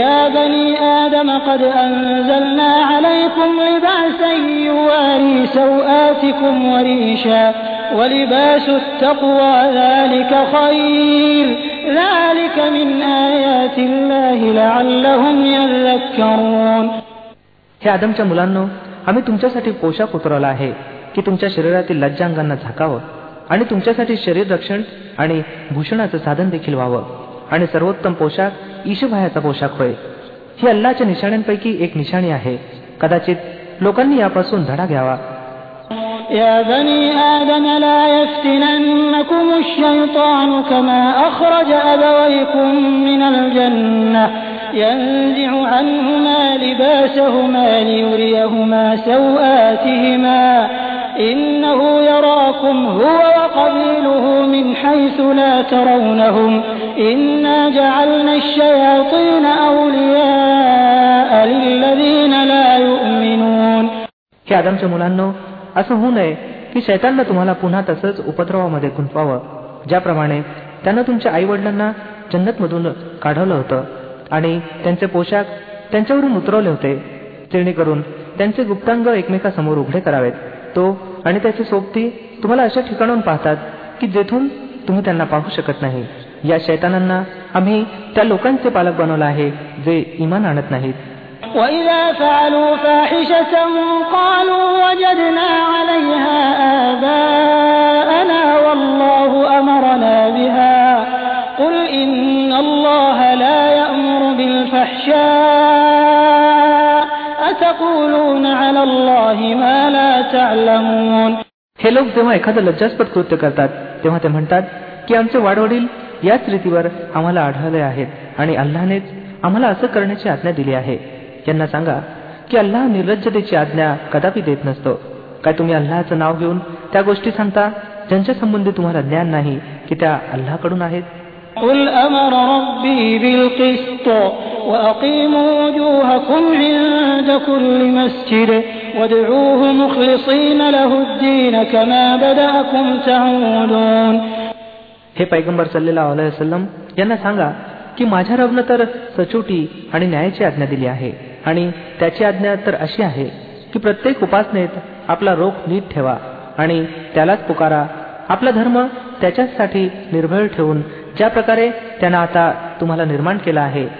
يا 0.00 0.28
بني 0.28 0.66
آدم 1.02 1.28
قد 1.38 1.62
أنزلنا 1.62 2.70
عليكم 2.92 3.50
لباسا 3.60 4.32
يواري 4.68 5.46
سوآتكم 5.46 6.54
وريشا 6.72 7.44
ولباس 7.98 8.68
التقوى 8.68 9.56
ذلك 9.82 10.32
خير 10.54 11.46
ذلك 12.00 12.56
من 12.76 12.88
آيات 13.02 13.78
الله 13.78 14.38
لعلهم 14.60 15.36
يذكرون 15.56 16.86
हे 17.80 17.90
आदमच्या 17.90 18.24
मुलांना 18.24 18.64
आम्ही 19.06 19.22
तुमच्यासाठी 19.26 19.70
पोशाख 19.82 20.14
उतरवला 20.14 20.46
आहे 20.46 20.70
की 21.14 21.20
तुमच्या 21.26 21.48
शरीरातील 21.56 22.02
लज्जांगांना 22.04 22.54
झाकावं 22.54 23.00
आणि 23.50 23.64
तुमच्यासाठी 23.70 24.16
शरीर 24.16 24.52
रक्षण 24.52 24.82
आणि 25.18 25.40
भूषणाचं 25.70 26.18
साधन 26.18 26.48
देखील 26.50 26.74
व्हावं 26.74 27.02
आणि 27.52 27.66
सर्वोत्तम 27.66 28.12
पोशाख 28.12 28.86
ईशभायाचा 28.86 29.40
पोशाख 29.40 29.78
होय 29.78 29.92
ही 30.62 30.68
अल्लाच्या 30.68 31.06
निशाण्यांपैकी 31.06 31.76
एक 31.84 31.96
निशाणी 31.96 32.30
आहे 32.30 32.56
कदाचित 33.00 33.82
लोकांनी 33.82 34.18
यापासून 34.18 34.64
धडा 34.64 34.86
घ्यावा 34.86 35.16
يا 36.30 36.62
بني 36.62 37.10
آدم 37.36 37.66
لا 37.78 38.00
يفتننكم 38.08 39.46
الشيطان 39.54 40.62
كما 40.62 41.28
أخرج 41.28 41.70
أبويكم 41.72 42.68
من 43.04 43.22
الجنة 43.22 44.24
ينزع 44.74 45.50
عنهما 45.66 46.56
لباسهما 46.56 47.80
ليريهما 47.80 48.96
سوآتهما 48.96 50.68
إنه 51.20 51.80
يراكم 52.00 52.76
هو 52.86 53.16
وقبيله 53.38 54.24
من 54.46 54.66
حيث 54.74 55.18
لا 55.20 55.62
ترونهم 55.62 56.52
إنا 56.98 57.58
جعلنا 57.70 58.34
الشياطين 58.34 59.46
أولياء 59.68 61.32
للذين 61.46 62.34
لا 62.44 62.68
يؤمنون 62.78 63.84
हे 64.46 64.54
आदमच्या 64.54 64.88
मुलांना 64.88 65.26
असं 65.76 65.94
होऊ 65.94 66.10
नये 66.10 66.34
की 66.72 66.80
शैताननं 66.86 67.22
तुम्हाला 67.22 67.52
पुन्हा 67.52 67.80
तसंच 67.88 68.20
उपद्रवामध्ये 68.26 68.88
गुंतवावं 68.88 69.38
ज्याप्रमाणे 69.88 70.40
त्यानं 70.84 71.02
तुमच्या 71.02 71.32
आई 71.32 71.44
वडिलांना 71.44 71.90
जन्नतमधून 72.32 72.86
काढवलं 73.22 73.54
होतं 73.54 73.82
आणि 74.30 74.58
त्यांचे 74.84 75.06
पोशाख 75.06 75.44
त्यांच्यावरून 75.92 76.36
उतरवले 76.36 76.68
होते 76.68 76.94
जेणेकरून 77.52 78.00
त्यांचे 78.38 78.64
गुप्तांग 78.64 79.06
एकमेकासमोर 79.06 79.78
उघडे 79.78 80.00
करावेत 80.00 80.32
तो 80.76 80.84
आणि 81.24 81.38
त्याचे 81.38 81.64
सोबती 81.64 82.08
तुम्हाला 82.42 82.62
अशा 82.62 82.80
ठिकाणाहून 82.80 83.20
पाहतात 83.20 83.56
की 84.00 84.06
जेथून 84.06 84.48
तुम्ही 84.88 85.04
त्यांना 85.04 85.24
पाहू 85.24 85.50
शकत 85.56 85.82
नाही 85.82 86.04
या 86.44 86.58
शैतानांना 86.66 87.22
आम्ही 87.54 87.84
त्या 88.14 88.24
लोकांचे 88.24 88.68
पालक 88.68 88.94
बनवलं 88.98 89.24
आहे 89.24 89.50
जे 89.84 89.98
इमान 90.18 90.44
आणत 90.44 90.70
नाहीत 90.70 90.94
وإذا 91.56 92.12
فعلوا 92.12 92.76
فاحشة 92.76 93.54
قالوا 94.12 94.66
وجدنا 94.84 95.48
عليها 95.74 96.38
آباءنا 96.90 98.42
والله 98.66 99.58
أمرنا 99.58 100.28
بها 100.28 100.78
قل 101.58 101.74
إن 102.02 102.52
الله 102.54 103.18
لا 103.34 103.60
يأمر 103.72 104.22
بالفحشاء 104.38 106.29
أتقولون 107.80 108.46
على 108.46 108.82
الله 108.82 109.38
ما 109.54 109.78
لا 109.90 110.10
تعلمون 110.32 111.32
हे 111.78 111.90
लोक 111.90 112.06
जेव्हा 112.14 112.34
एखादं 112.34 112.62
लज्जास्पद 112.62 113.06
कृत्य 113.14 113.36
करतात 113.36 113.68
तेव्हा 114.04 114.18
ते 114.18 114.28
म्हणतात 114.28 114.62
की 115.08 115.14
आमचे 115.14 115.38
वाडवडील 115.38 115.86
याच 116.24 116.48
रीतीवर 116.48 116.86
आम्हाला 117.14 117.40
आढळले 117.40 117.80
आहेत 117.80 118.38
आणि 118.38 118.56
अल्लानेच 118.56 119.02
आम्हाला 119.44 119.68
असं 119.68 119.86
करण्याची 119.86 120.28
आज्ञा 120.28 120.52
दिली 120.52 120.74
आहे 120.74 120.96
यांना 121.48 121.66
सांगा 121.66 121.98
की 122.50 122.56
अल्लाह 122.56 122.86
निर्लज्जतेची 122.86 123.56
आज्ञा 123.56 123.94
कदापि 124.12 124.40
देत 124.40 124.64
नसतो 124.64 124.94
काय 125.44 125.52
तुम्ही 125.52 125.74
अल्लाचं 125.74 126.18
नाव 126.18 126.38
घेऊन 126.38 126.58
त्या 126.92 127.02
गोष्टी 127.02 127.30
सांगता 127.30 127.68
ज्यांच्या 128.08 128.34
संबंधी 128.34 128.70
तुम्हाला 128.70 129.00
ज्ञान 129.02 129.30
नाही 129.30 129.58
की 129.88 129.94
त्या 129.94 130.18
अल्लाकडून 130.32 130.82
आहेत 130.82 131.02
قل 134.60 134.72
أمر 134.74 134.86
ربي 134.88 135.16
بالقسط 135.16 135.36
وأقيموا 135.36 135.66
وجوهكم 135.66 136.42
عند 136.54 137.40
كل 137.46 137.84
مسجد 137.84 138.62
وادعوه 139.00 139.72
مخلصين 139.72 140.70
له 140.70 140.90
الدين 141.02 141.62
كما 141.62 142.16
بدأكم 142.16 142.98
تعودون 143.06 144.20
हे 145.18 145.24
पैगंबर 145.24 145.66
सल्लेला 145.66 146.04
वसलम 146.06 146.64
यांना 146.98 147.16
सांगा 147.16 147.50
की 147.98 148.04
माझ्या 148.04 148.36
रबनं 148.36 148.62
तर 148.68 148.84
सचोटी 149.18 149.88
आणि 149.92 150.06
न्यायाची 150.06 150.44
आज्ञा 150.44 150.66
दिली 150.66 150.86
आहे 150.86 151.12
आणि 151.46 151.70
त्याची 152.00 152.24
आज्ञा 152.24 152.54
तर 152.66 152.74
अशी 152.74 153.02
आहे 153.02 153.24
की 153.72 153.78
प्रत्येक 153.78 154.22
उपासनेत 154.22 154.68
आपला 155.08 155.34
रोख 155.34 155.52
नीट 155.66 155.82
ठेवा 155.94 156.16
आणि 156.58 156.84
त्यालाच 157.14 157.38
पुकारा 157.38 157.84
आपला 158.28 158.50
धर्म 158.50 158.86
त्याच्यासाठी 159.20 159.88
निर्भय 160.12 160.46
ठेवून 160.46 160.80
ज्या 161.16 161.28
प्रकारे 161.28 161.70
त्यानं 162.00 162.18
आता 162.18 162.52
तुम्हाला 162.80 163.04
निर्माण 163.04 163.38
केला 163.38 163.60
आहे 163.60 163.99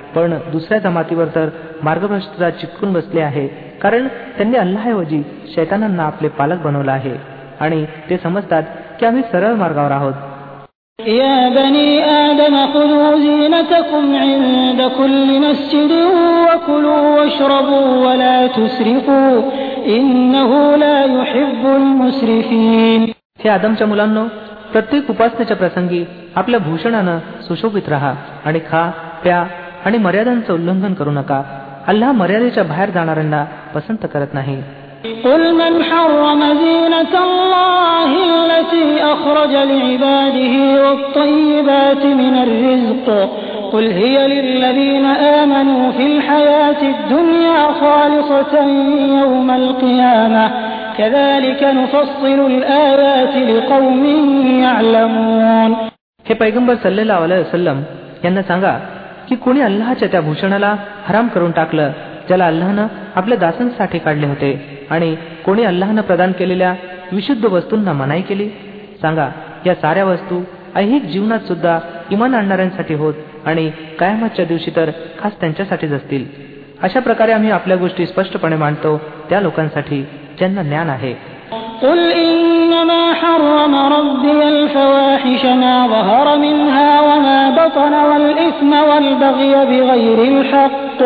पण 0.14 0.34
दुसऱ्या 0.52 0.78
जमातीवर 0.78 1.26
तर 1.34 1.48
मार्गभ्रष्टता 1.82 2.50
चिटकून 2.50 2.92
बसले 2.92 3.20
आहे 3.20 3.46
कारण 3.82 4.06
त्यांनी 4.36 4.56
अल्लाऐवजी 4.56 5.22
शैतानांना 5.54 6.04
आपले 6.04 6.28
पालक 6.38 6.62
बनवलं 6.64 6.92
आहे 6.92 7.16
आणि 7.60 7.84
ते 8.10 8.16
समजतात 8.22 8.62
की 9.00 9.06
आम्ही 9.06 9.22
सरळ 9.32 9.54
मार्गावर 9.54 9.90
आहोत 9.90 10.14
يا 10.98 11.48
بني 11.50 11.88
آدم 12.24 12.54
خذوا 12.74 13.16
زينتكم 13.18 14.04
عند 14.16 14.80
كل 14.98 15.28
مسجد 15.40 15.92
وكلوا 16.46 17.02
واشربوا 17.16 17.86
ولا 18.06 18.46
تسرفوا 18.48 19.42
إنه 19.88 20.76
لا 20.76 20.98
يحب 21.16 21.62
المسرفين 21.76 23.00
हे 23.44 23.48
आदमच्या 23.48 23.86
मुलांनो 23.86 24.24
प्रत्येक 24.72 25.10
उपासनेच्या 25.10 25.56
प्रसंगी 25.56 26.04
आपल्या 26.36 26.60
भूषणानं 26.60 27.18
सुशोभित 27.48 27.88
राहा 27.88 28.14
आणि 28.44 28.60
खा 28.70 28.88
प्या 29.22 29.44
आणि 29.86 29.98
मर्यादांचं 29.98 30.52
उल्लंघन 30.54 30.94
करू 30.94 31.10
नका 31.10 31.42
अल्लाह 31.90 32.10
मर्यादेच्या 32.12 32.64
बाहेर 32.64 32.90
जाणाऱ्यांना 32.90 33.44
पसंत 33.74 34.06
करत 34.14 34.34
नाही 34.34 34.58
قل 35.24 35.42
من 35.54 35.74
حرم 35.82 36.40
زينة 36.64 37.14
الله 37.26 38.10
التي 38.30 38.88
أخرج 39.14 39.52
لعباده 39.72 40.54
والطيبات 40.82 42.02
من 42.22 42.34
الرزق 42.46 43.06
قل 43.72 43.86
هي 44.00 44.16
للذين 44.34 45.06
آمنوا 45.40 45.84
في 45.92 46.04
الحياة 46.06 46.80
الدنيا 46.94 47.62
خالصة 47.82 48.54
يوم 49.22 49.48
القيامة 49.50 50.44
كذلك 50.98 51.60
نفصل 51.80 52.38
الآيات 52.52 53.34
لقوم 53.50 54.02
يعلمون 54.64 55.70
हे 56.26 56.34
पैगंबर 56.34 56.74
सल्लेला 56.82 57.18
वसलम 57.18 57.78
यांना 58.24 58.42
सांगा 58.42 58.74
की 59.31 59.35
कोणी 59.35 59.61
अल्लाच्या 59.61 60.07
त्या 60.07 60.21
भूषणाला 60.21 60.75
हराम 61.05 61.27
करून 61.27 61.51
टाकलं 61.51 61.91
ज्याला 62.27 62.45
अल्लानं 62.45 62.87
आपल्या 63.15 63.37
दासांसाठी 63.37 63.99
काढले 63.99 64.27
होते 64.27 64.87
आणि 64.89 65.15
कोणी 65.45 65.63
अल्लानं 65.63 66.01
प्रदान 66.01 66.31
केलेल्या 66.31 66.75
विशुद्ध 67.11 67.45
वस्तूंना 67.45 67.93
मनाई 67.93 68.21
केली? 68.21 68.49
सांगा 69.01 69.29
या 69.65 69.75
साऱ्या 69.75 70.05
वस्तू 70.05 70.41
ऐहिक 70.75 71.03
जीवनात 71.03 71.39
सुद्धा 71.39 71.79
इमान 72.11 72.35
आणणाऱ्यांसाठी 72.35 72.93
होत 72.93 73.13
आणि 73.45 73.71
कायमातच्या 73.99 74.45
दिवशी 74.45 74.71
तर 74.75 74.89
खास 75.19 75.39
त्यांच्यासाठीच 75.39 75.91
असतील. 75.91 76.25
अशा 76.83 76.99
प्रकारे 76.99 77.31
आम्ही 77.31 77.51
आपल्या 77.51 77.77
गोष्टी 77.77 78.05
स्पष्टपणे 78.05 78.55
मांडतो 78.55 79.01
त्या 79.29 79.41
लोकांसाठी 79.41 80.01
ज्यांना 80.37 80.63
ज्ञान 80.63 80.89
आहे. 80.89 81.30
قل 81.82 82.12
إنما 82.12 83.14
حرم 83.14 83.74
ربي 83.74 84.48
الفواحش 84.48 85.44
ما 85.44 85.86
ظهر 85.86 86.38
منها 86.38 87.00
وما 87.00 87.50
بطن 87.50 87.92
والإثم 87.92 88.72
والبغي 88.72 89.54
بغير 89.54 90.18
الحق 90.22 91.00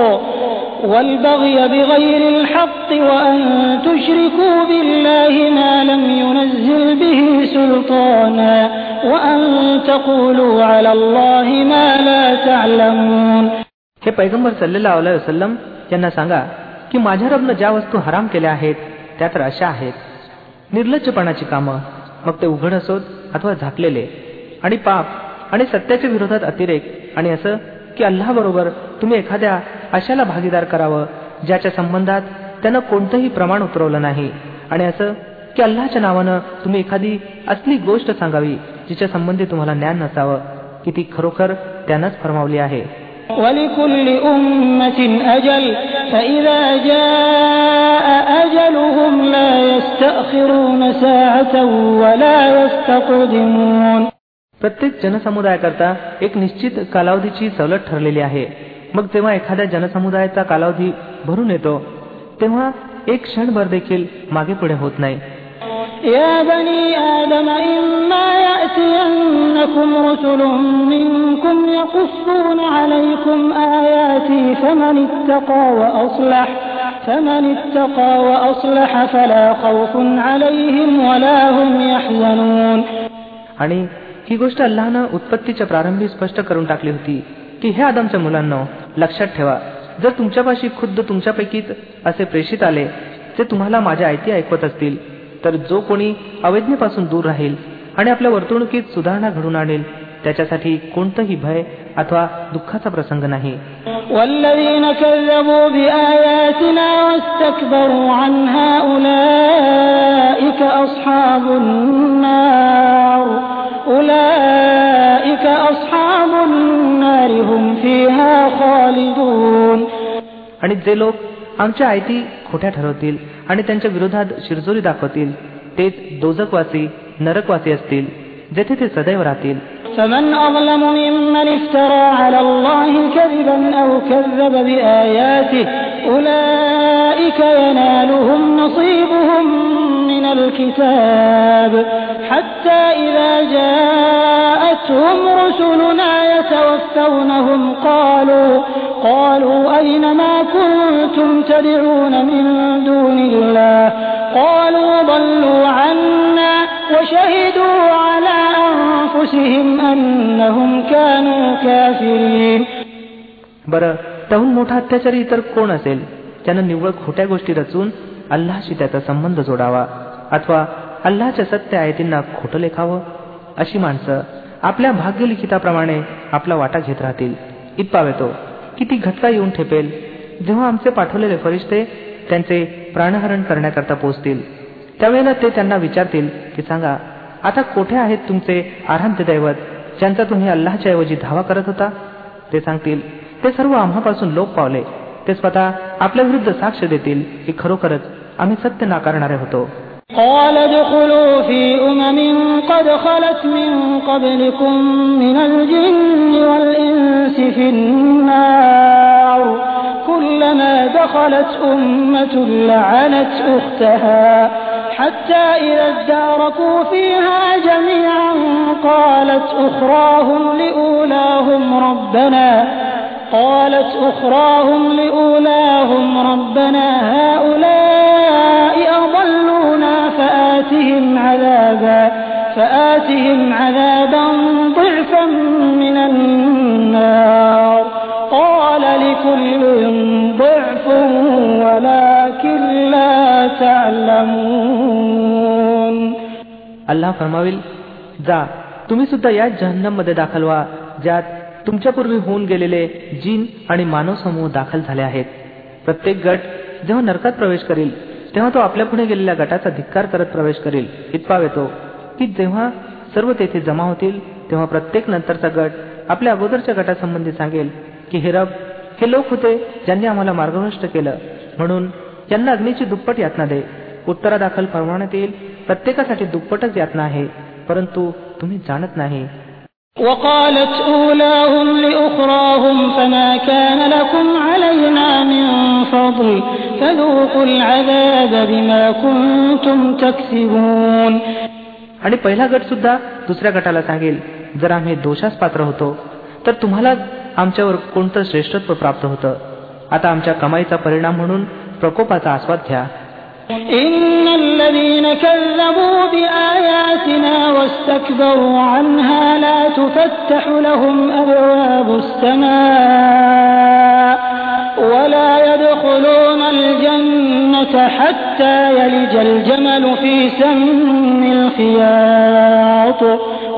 والبغي 0.84 1.68
بغير 1.68 2.28
الحق 2.28 2.90
وأن 2.90 3.38
تشركوا 3.84 4.64
بالله 4.68 5.50
ما 5.50 5.84
لم 5.84 6.02
ينزل 6.10 6.96
به 6.96 7.20
سلطانا 7.54 8.70
وأن 9.04 9.40
تقولوا 9.86 10.64
على 10.64 10.92
الله 10.92 11.48
ما 11.72 11.96
لا 11.96 12.34
تعلمون 12.34 13.50
हे 14.02 14.10
पैगंबर 14.10 14.52
सल्लेला 14.60 14.94
वसलम 14.94 15.54
यांना 15.92 16.10
सांगा 16.10 16.40
की 16.90 16.98
माझ्या 16.98 17.28
रबनं 17.28 17.52
ज्या 17.52 17.70
वस्तू 17.70 17.98
हराम 18.06 18.26
केल्या 18.26 18.50
आहेत 18.50 18.74
त्या 19.18 19.28
तर 19.34 19.40
अशा 19.40 19.66
आहेत 19.66 19.92
निर्लज्जपणाची 20.73 21.45
कामं. 21.45 21.79
मग 22.25 22.33
ते 22.41 22.47
उघड 22.47 22.73
असोत 22.73 23.01
अथवा 23.33 23.53
झाकलेले. 23.53 24.07
आणि 24.63 24.77
पाप 24.77 25.05
आणि 25.51 25.65
सत्याच्या 25.65 26.09
विरोधात 26.09 26.43
अतिरेक. 26.43 27.13
आणि 27.15 27.29
असं 27.29 27.55
की 27.97 28.03
अल्लाबरोबर 28.03 28.69
तुम्ही 28.69 29.17
एखाद्या 29.17 29.59
अशाला 29.93 30.23
भागीदार 30.23 30.63
करावं 30.63 31.05
ज्याच्या 31.45 31.71
संबंधात 31.71 32.21
त्यानं 32.61 32.79
कोणतंही 32.79 33.29
प्रमाण 33.29 33.61
उतरवलं 33.61 34.01
नाही. 34.01 34.31
आणि 34.71 34.83
असं 34.85 35.13
की 35.55 35.61
अल्लाच्या 35.61 36.01
नावानं 36.01 36.39
तुम्ही 36.39 36.79
एखादी 36.79 37.17
असली 37.47 37.77
गोष्ट 37.77 38.11
सांगावी 38.11 38.55
जिच्या 38.89 39.07
संबंधी 39.07 39.45
तुम्हाला 39.45 39.73
ज्ञान 39.73 39.97
नसावं 39.97 40.39
की 40.85 40.91
ती 40.91 41.09
खरोखर 41.17 41.53
त्यानंच 41.87 42.19
फरमावली 42.19 42.57
आहे. 42.57 43.04
ولكل 43.38 44.08
أمة 44.08 45.00
أجل 45.36 45.64
فإذا 46.12 46.76
جاء 46.76 48.06
أجلهم 48.42 49.24
لا 49.24 49.50
يستأخرون 49.60 50.92
ساعة 50.92 51.54
ولا 52.02 52.38
يستقدمون 52.60 54.08
प्रत्येक 54.60 54.92
जनसमुदायाकरता 55.02 55.88
एक 56.22 56.36
निश्चित 56.36 56.70
कालावधीची 56.94 57.50
सवलत 57.50 57.86
ठरलेली 57.90 58.20
आहे 58.20 58.46
मग 58.94 59.04
जेव्हा 59.14 59.34
एखाद्या 59.34 59.64
जनसमुदायाचा 59.64 60.42
कालावधी 60.42 60.90
भरून 61.26 61.50
येतो 61.50 61.78
तेव्हा 62.40 62.70
एक 63.08 63.22
क्षणभर 63.22 63.66
देखील 63.66 64.04
मागे 64.30 64.54
पुढे 64.54 64.74
होत 64.74 64.98
नाही 64.98 65.18
يا 69.64 69.64
بني 69.64 69.64
آدم 69.64 69.80
إما 69.80 69.80
يأتينكم 69.80 70.06
رسل 70.06 70.40
منكم 70.86 71.68
يقصون 71.68 72.60
عليكم 72.60 73.52
آياتي 73.52 74.54
فمن 74.54 75.06
اتقى 75.06 75.72
وأصلح 75.72 76.48
فمن 77.06 77.56
اتقى 77.56 78.24
وأصلح 78.24 79.04
فلا 79.04 79.54
خوف 79.54 79.96
عليهم 79.96 81.08
ولا 81.08 81.50
هم 81.50 81.80
يحزنون 81.80 82.84
आणि 83.60 83.86
ही 84.30 84.36
गोष्ट 84.36 84.60
अल्लानं 84.62 85.06
उत्पत्तीच्या 85.12 85.66
प्रारंभी 85.66 86.08
स्पष्ट 86.08 86.40
करून 86.40 86.64
टाकली 86.64 86.90
होती 86.90 87.24
की 87.62 87.68
हे 87.68 87.82
आदमच्या 87.82 88.20
मुलांना 88.20 88.64
लक्षात 88.96 89.26
ठेवा 89.36 89.58
जर 90.02 90.10
तुमच्यापाशी 90.10 90.68
खुद्द 90.80 91.00
तुमच्यापैकीच 91.00 91.64
असे 92.06 92.24
प्रेषित 92.24 92.62
आले 92.62 92.84
जे 93.38 93.44
तुम्हाला 93.44 93.80
माझ्या 93.80 94.06
आयती 94.08 94.30
ऐकवत 94.30 94.64
असतील 94.64 94.96
तर 95.44 95.56
जो 95.56 95.80
कोणी 95.80 96.14
अवैज्ञापासून 96.44 97.04
दूर 97.04 97.24
राहील 97.24 97.73
आणि 97.97 98.11
आपल्या 98.11 98.31
वर्तणुकीत 98.31 98.83
सुधारणा 98.83 99.29
घडून 99.29 99.55
आणेल. 99.55 100.05
त्याच्यासाठी 100.23 100.77
कोणतंही 100.77 101.35
भय 101.35 101.63
अथवा 101.97 102.27
दुःखाचा 102.53 102.89
प्रसंग 102.89 103.23
नाही. 103.23 103.57
आणि 120.61 120.75
जे 120.75 120.97
लोक 120.97 121.15
आमच्या 121.59 121.87
आयती 121.87 122.27
खोट्या 122.51 122.69
ठरवतील 122.69 123.17
आणि 123.49 123.61
त्यांच्या 123.61 123.91
विरोधात 123.91 124.25
शिरजोरी 124.39 124.79
दाखवतील 124.79 125.55
तेच 125.77 126.21
दोजकवासी 126.21 126.89
नरकवासी 127.20 127.72
असतील 127.72 128.06
जेथे 128.56 128.74
ते 128.80 128.88
सदैव 128.88 129.22
राहतील 129.22 129.58
فمن 129.96 130.34
أظلم 130.34 130.82
ممن 131.00 131.48
افترى 131.48 132.04
على 132.20 132.40
الله 132.40 132.92
كذبا 133.16 133.58
أو 133.82 134.00
كذب 134.10 134.52
بآياته 134.66 135.66
أولئك 136.06 137.40
ينالهم 137.40 138.40
نصيبهم 138.60 139.44
من 140.06 140.24
الكتاب 140.24 141.86
حتى 142.30 142.80
إذا 143.04 143.32
جاءتهم 143.56 145.16
رسلنا 145.44 146.38
يتوفونهم 146.38 147.74
قالوا 147.84 148.62
قالوا 149.02 149.78
أين 149.78 150.12
ما 150.20 150.34
كنتم 150.54 151.42
تدعون 151.42 152.24
من 152.30 152.44
دون 152.84 153.18
الله 153.18 153.92
قالوا 154.34 155.02
ضلوا 155.02 155.66
عنا 155.68 156.73
وشهدوا 156.92 157.78
على 158.04 158.38
أنفسهم 158.60 159.80
أنهم 159.80 160.70
كانوا 160.90 161.56
كافرين 161.56 162.64
बरं 163.68 163.94
त्याहून 164.28 164.52
मोठा 164.54 164.76
अत्याचारी 164.76 165.20
इतर 165.20 165.40
कोण 165.40 165.70
असेल 165.70 166.04
त्यानं 166.44 166.66
निव्वळ 166.66 166.90
खोट्या 167.06 167.26
गोष्टी 167.26 167.54
रचून 167.54 167.90
अल्लाशी 168.30 168.74
त्याचा 168.74 169.00
संबंध 169.00 169.40
जोडावा 169.40 169.84
अथवा 170.30 170.64
अल्लाच्या 171.04 171.44
सत्य 171.44 171.76
आयतींना 171.76 172.20
खोटं 172.36 172.58
लेखावं 172.58 173.00
अशी 173.58 173.78
माणसं 173.78 174.20
आपल्या 174.62 174.92
भाग्यलिखिताप्रमाणे 174.92 176.00
आपला 176.32 176.54
वाटा 176.54 176.78
घेत 176.78 177.02
राहतील 177.02 177.34
इतपावे 177.78 178.12
तो 178.12 178.28
किती 178.78 178.96
घटका 178.96 179.28
येऊन 179.28 179.50
ठेपेल 179.50 179.90
जेव्हा 180.46 180.66
आमचे 180.68 180.90
पाठवलेले 180.90 181.36
फरिश्ते 181.36 181.84
त्यांचे 182.28 182.64
प्राणहरण 182.94 183.42
करण्याकरता 183.42 183.94
पोचतील 183.94 184.40
त्यावेळेला 185.00 185.32
ते 185.32 185.48
त्यांना 185.48 185.76
विचारतील 185.76 186.28
की 186.56 186.62
सांगा 186.62 186.96
आता 187.42 187.62
कोठे 187.74 187.96
आहेत 187.96 188.18
तुमचे 188.28 188.60
आराध्य 188.88 189.24
दैवत 189.24 189.54
ज्यांचा 190.00 190.24
तुम्ही 190.24 190.48
अल्लाच्या 190.48 190.92
ऐवजी 190.92 191.16
धावा 191.22 191.42
करत 191.42 191.66
होता 191.66 191.88
ते 192.52 192.60
सांगतील 192.60 193.00
ते 193.44 193.50
सर्व 193.50 193.72
आम्हापासून 193.74 194.32
लोक 194.34 194.48
पावले 194.48 194.82
ते 195.26 195.34
स्वतः 195.34 195.70
आपल्या 196.00 196.24
विरुद्ध 196.24 196.52
साक्ष 196.52 196.84
देतील 196.84 197.22
की 197.46 197.52
खरोखरच 197.58 198.00
आम्ही 198.38 198.56
सत्य 198.64 198.86
नाकारणारे 198.86 199.34
होतो 199.34 199.68
قال 200.10 200.56
ادخلوا 200.58 201.42
في 201.42 201.60
أمم 201.80 202.38
قد 202.68 202.86
خلت 202.96 203.40
من 203.46 203.98
قبلكم 204.00 204.72
من 205.18 205.36
الجن 205.38 206.34
والإنس 206.42 207.36
في 207.54 207.68
النار 207.68 209.40
كلما 210.06 210.86
دخلت 210.94 211.50
أمة 211.64 212.34
لعنت 212.66 213.34
أختها 213.42 214.50
حتى 214.97 215.33
إذا 215.35 215.95
اداركوا 215.99 216.83
فيها 216.83 217.57
جميعا 217.57 218.33
قالت 218.83 219.43
أخراهم 219.59 220.57
لأولاهم 220.57 221.83
ربنا 221.83 222.67
قالت 223.31 223.95
أخراهم 223.95 224.93
لأولاهم 224.93 226.31
ربنا 226.31 227.15
هؤلاء 227.15 228.77
أضلونا 229.03 230.09
فآتهم 230.09 231.17
عذابا 231.17 232.11
فآتهم 232.55 233.53
عذابا 233.53 234.25
ضعفا 234.75 235.25
من 235.75 235.97
النار. 235.97 237.85
قال 238.31 238.81
لكل 238.81 239.61
ضعف 240.37 240.87
ولكن 240.87 241.85
لا 241.85 242.14
تعلمون 243.60 245.14
अल्लाह 246.88 247.12
फरमाविल 247.12 247.58
जा 248.26 248.38
तुम्ही 248.88 249.06
सुद्धा 249.06 249.30
याच 249.30 249.52
जहन्नम 249.60 249.94
मध्ये 249.94 250.14
दाखल 250.14 250.42
व्हा 250.42 250.64
ज्यात 251.02 251.22
तुमच्यापूर्वी 251.66 252.16
होऊन 252.16 252.44
गेलेले 252.44 252.86
जीन 253.22 253.44
आणि 253.70 253.84
मानव 253.84 254.14
समूह 254.14 254.48
दाखल 254.50 254.80
झाले 254.80 255.02
आहेत 255.02 255.24
प्रत्येक 255.84 256.16
गट 256.26 256.40
जेव्हा 256.86 257.02
नरकात 257.04 257.32
प्रवेश 257.32 257.62
करील 257.62 257.90
तेव्हा 258.34 258.50
तो 258.54 258.58
आपल्या 258.58 258.86
पुढे 258.86 259.04
गेलेल्या 259.04 259.34
गटाचा 259.34 259.70
धिक्कार 259.70 260.06
करत 260.06 260.26
प्रवेश 260.26 260.56
करील 260.56 260.86
इतपाव 261.12 261.42
येतो 261.42 261.66
की 262.18 262.26
जेव्हा 262.26 262.68
सर्व 263.14 263.32
तेथे 263.32 263.60
जमा 263.60 263.84
होतील 263.84 264.18
तेव्हा 264.50 264.66
प्रत्येक 264.66 265.08
नंतरचा 265.10 265.48
गट 265.56 265.70
आपल्या 266.08 266.32
अगोदरच्या 266.32 266.74
गटासंबंधी 266.74 267.32
सांगेल 267.32 267.68
की 268.10 268.18
हे 268.18 268.32
रब 268.32 268.48
हे 269.00 269.10
लोक 269.10 269.30
होते 269.30 269.56
ज्यांनी 269.86 270.06
आम्हाला 270.06 270.32
मार्गभ्रष्ट 270.32 270.86
केलं 270.86 271.16
म्हणून 271.58 271.88
यांना 272.30 272.52
अग्नीची 272.52 272.84
दुप्पट 272.84 273.18
यातना 273.18 273.44
दे 273.46 273.60
उत्तरादाखल 274.08 274.66
फरमावण्यात 274.72 275.14
येईल 275.14 275.30
प्रत्येकासाठी 275.66 276.24
दुप्पटच 276.24 276.76
यातना 276.76 277.02
आहे 277.02 277.26
परंतु 277.68 278.10
तुम्ही 278.40 278.58
जाणत 278.68 278.96
नाही 278.96 279.26
وقالت 279.96 280.74
أولاهم 280.88 281.68
لأخراهم 281.80 282.76
فما 282.90 283.36
كان 283.38 283.80
لكم 283.90 284.26
علينا 284.42 285.08
من 285.24 285.44
فضل 285.84 286.28
فذوقوا 286.80 287.44
العذاب 287.44 288.32
بما 288.48 288.82
كنتم 288.92 289.78
تكسبون 289.96 291.18
आणि 292.04 292.16
पहिला 292.16 292.46
गट 292.46 292.62
सुद्धा 292.62 292.96
दुसऱ्या 293.28 293.50
गटाला 293.50 293.82
सांगेल 293.82 294.18
जर 294.60 294.70
आम्ही 294.70 294.94
दोषास 295.02 295.36
पात्र 295.38 295.60
होतो 295.60 295.88
तर 296.46 296.52
तुम्हाला 296.62 296.94
आमच्यावर 297.36 297.76
कोणतं 297.94 298.22
श्रेष्ठत्व 298.22 298.74
प्राप्त 298.74 299.04
होतं 299.06 299.34
आता 299.90 300.10
आमच्या 300.10 300.34
कमाईचा 300.34 300.76
परिणाम 300.76 301.16
म्हणून 301.16 301.44
प्रकोपाचा 301.84 302.30
आस्वाद 302.38 302.60
घ्या 302.68 302.84
إن 303.82 304.26
الذين 304.42 305.06
كذبوا 305.14 305.98
بآياتنا 306.12 307.34
واستكبروا 307.56 308.58
عنها 308.72 309.38
لا 309.38 309.60
تفتح 309.80 310.44
لهم 310.66 310.96
أبواب 311.10 311.88
السماء 313.10 314.14
ولا 314.92 315.54
يدخلون 315.54 316.40
الجنة 316.54 317.88
حتى 317.98 318.56
يلج 318.80 319.14
الجمل 319.16 319.84
في 320.02 320.14
سم 320.40 321.22
الخياط 321.32 323.02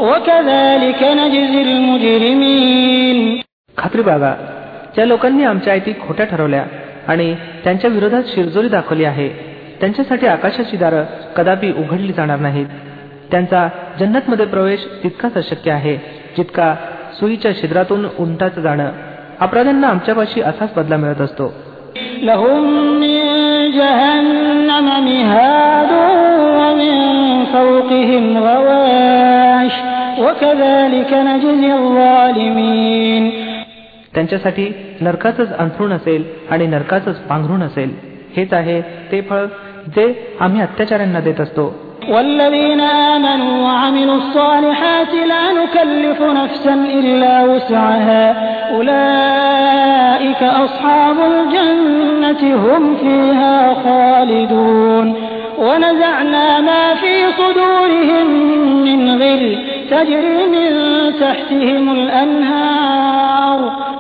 وكذلك 0.09 1.01
نجزي 1.21 1.63
المجرمين 1.69 3.19
खात्री 3.81 4.03
बागा 4.03 4.33
ज्या 4.95 5.05
लोकांनी 5.05 5.45
आमच्या 5.45 5.73
आयती 5.73 5.93
खोट्या 6.07 6.27
ठरवल्या 6.27 6.65
आणि 7.09 7.35
त्यांच्या 7.65 7.91
विरोधात 7.91 8.23
शिरजोरी 8.27 8.69
दाखवली 8.69 9.05
आहे 9.05 9.29
त्यांच्यासाठी 9.81 10.27
आकाशाची 10.27 10.77
दारं 10.77 11.05
कदापि 11.37 11.73
उघडली 11.73 12.13
जाणार 12.13 12.39
नाहीत 12.39 12.67
त्यांचा 13.31 13.69
जन्नतमध्ये 14.01 14.47
प्रवेश 14.47 14.87
तितकाच 15.03 15.37
अशक्य 15.37 15.71
आहे 15.71 15.97
जितका 16.37 16.75
सुईच्या 17.21 17.53
छिद्रातून 17.57 18.07
उंटाचं 18.19 18.61
जाणं 18.61 18.91
अपराध्यांना 19.41 19.89
आमच्यापाशी 19.89 20.41
असाच 20.41 20.75
बदला 20.77 20.97
मिळत 20.97 21.21
असतो 21.21 21.53
لهم 22.23 22.65
من 23.01 23.71
جهنم 23.71 24.87
مهاد 25.05 25.93
ومن 26.57 26.95
فوقهم 27.45 28.39
غواش 28.39 29.73
وكذلك 30.21 31.11
نجزي 31.13 31.73
الظالمين 31.73 33.46
त्यांच्यासाठी 34.17 34.73
नरकाचंच 35.01 35.53
अंथरूण 35.53 35.93
असेल 35.93 36.25
आणि 36.51 36.67
नरकाचंच 36.67 37.17
पांघरूण 37.29 37.63
असेल 37.63 37.95
हेच 38.37 38.53
आहे 38.53 38.81
ते 39.13 39.21
फळ 39.21 39.47
जे 39.97 40.37
आम्ही 40.41 40.61
अत्याचाऱ्यांना 40.61 41.21
देत 41.21 41.41
असतो 41.41 41.75
والذين 42.09 42.81
آمنوا 42.81 43.65
وعملوا 43.65 44.17
الصالحات 44.17 45.13
لا 45.33 45.45
نكلف 45.53 46.23
نفسا 46.23 46.75
إلا 47.01 47.45
وسعها 47.45 48.25
أولئك 48.77 50.43
أصحاب 50.43 51.17
الجنة 51.33 52.57
هم 52.57 52.97
فيها 52.97 53.75
خالدون 53.85 55.15
ونزعنا 55.59 56.61
ما 56.61 56.95
في 56.95 57.15
صدورهم 57.39 58.27
من 58.85 59.23
غل 59.23 59.59
تجري 59.91 60.47
من 60.47 60.71
تحتهم 61.21 61.93
الأنهار 61.93 63.86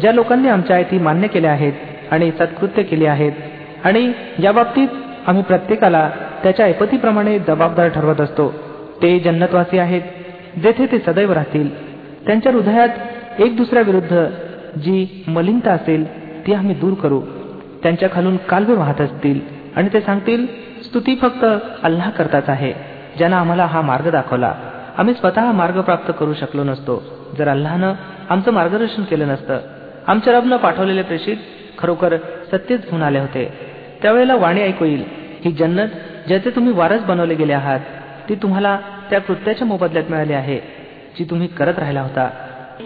ज्या 0.00 0.12
लोकांनी 0.12 0.48
आमच्या 0.48 0.76
आयती 0.76 0.98
मान्य 0.98 1.28
केल्या 1.28 1.50
आहेत 1.50 1.72
आणि 2.10 2.30
सत्कृत्य 2.38 2.82
केली 2.82 3.06
आहेत 3.06 3.32
आणि 3.84 4.10
या 4.38 4.52
बाबतीत 4.52 4.88
आम्ही 5.26 5.42
प्रत्येकाला 5.42 6.08
त्याच्या 6.42 6.66
ऐपतीप्रमाणे 6.66 7.38
जबाबदार 7.38 7.88
ठरवत 7.88 8.20
असतो 8.20 8.48
ते 9.02 9.18
जन्नतवासी 9.20 9.78
आहेत 9.78 10.02
जेथे 10.62 10.86
ते 10.86 10.98
सदैव 10.98 11.32
राहतील. 11.32 11.68
त्यांच्या 12.26 12.52
हृदयात 12.52 13.40
एक 13.40 13.56
दुसऱ्या 13.56 13.82
विरुद्ध 13.82 14.24
जी 14.82 15.24
मलिनता 15.28 15.72
असेल 15.72 16.04
ती 16.46 16.52
आम्ही 16.52 16.74
दूर 16.74 16.94
करू. 16.94 17.20
त्यांच्या 17.82 18.08
खालून 18.12 18.36
कालवे 18.48 18.74
वाहत 18.74 19.00
असतील 19.00 19.40
आणि 19.76 19.88
ते 19.92 20.00
सांगतील 20.00 20.46
स्तुती 20.84 21.14
फक्त 21.14 21.44
अल्लाह 21.82 22.10
करताच 22.10 22.48
आहे 22.48 22.72
ज्यानं 23.18 23.36
आम्हाला 23.36 23.64
हा 23.64 23.80
मार्ग 23.80 24.10
दाखवला. 24.10 24.52
आम्ही 24.98 25.14
स्वतः 25.14 25.50
मार्ग 25.52 25.80
प्राप्त 25.80 26.12
करू 26.18 26.32
शकलो 26.34 26.64
नसतो 26.64 27.02
जर 27.38 27.48
अल्लानं 27.48 27.92
आमचं 28.30 28.52
मार्गदर्शन 28.52 29.02
केलं 29.02 29.28
नसतं 29.28 29.58
आमच्या 30.07 30.33
रबनं 30.33 30.57
पाठवलेले 30.57 31.01
प्रेषित 31.01 31.37
खरोखर 31.77 32.15
सत्यच 32.51 32.89
घेऊन 32.89 33.01
आले 33.01 33.19
होते 33.19 33.45
त्यावेळेला 34.01 34.35
वाणी 34.35 34.61
ऐकू 34.61 34.85
येईल 34.85 35.03
ही 35.45 35.51
जन्नत 35.51 35.89
ज्याचे 36.27 36.49
तुम्ही 36.49 36.73
वारस 36.73 37.01
बनवले 37.03 37.35
गेले 37.35 37.53
आहात 37.53 37.79
ती 38.29 38.35
तुम्हाला 38.35 38.77
त्या 39.09 39.19
कृत्याच्या 39.21 39.67
मोबदल्यात 39.67 40.09
मिळाली 40.09 40.33
आहे 40.33 40.59
जी 41.17 41.23
तुम्ही 41.29 41.47
करत 41.47 41.79
राहिला 41.79 42.01
होता 42.01 42.29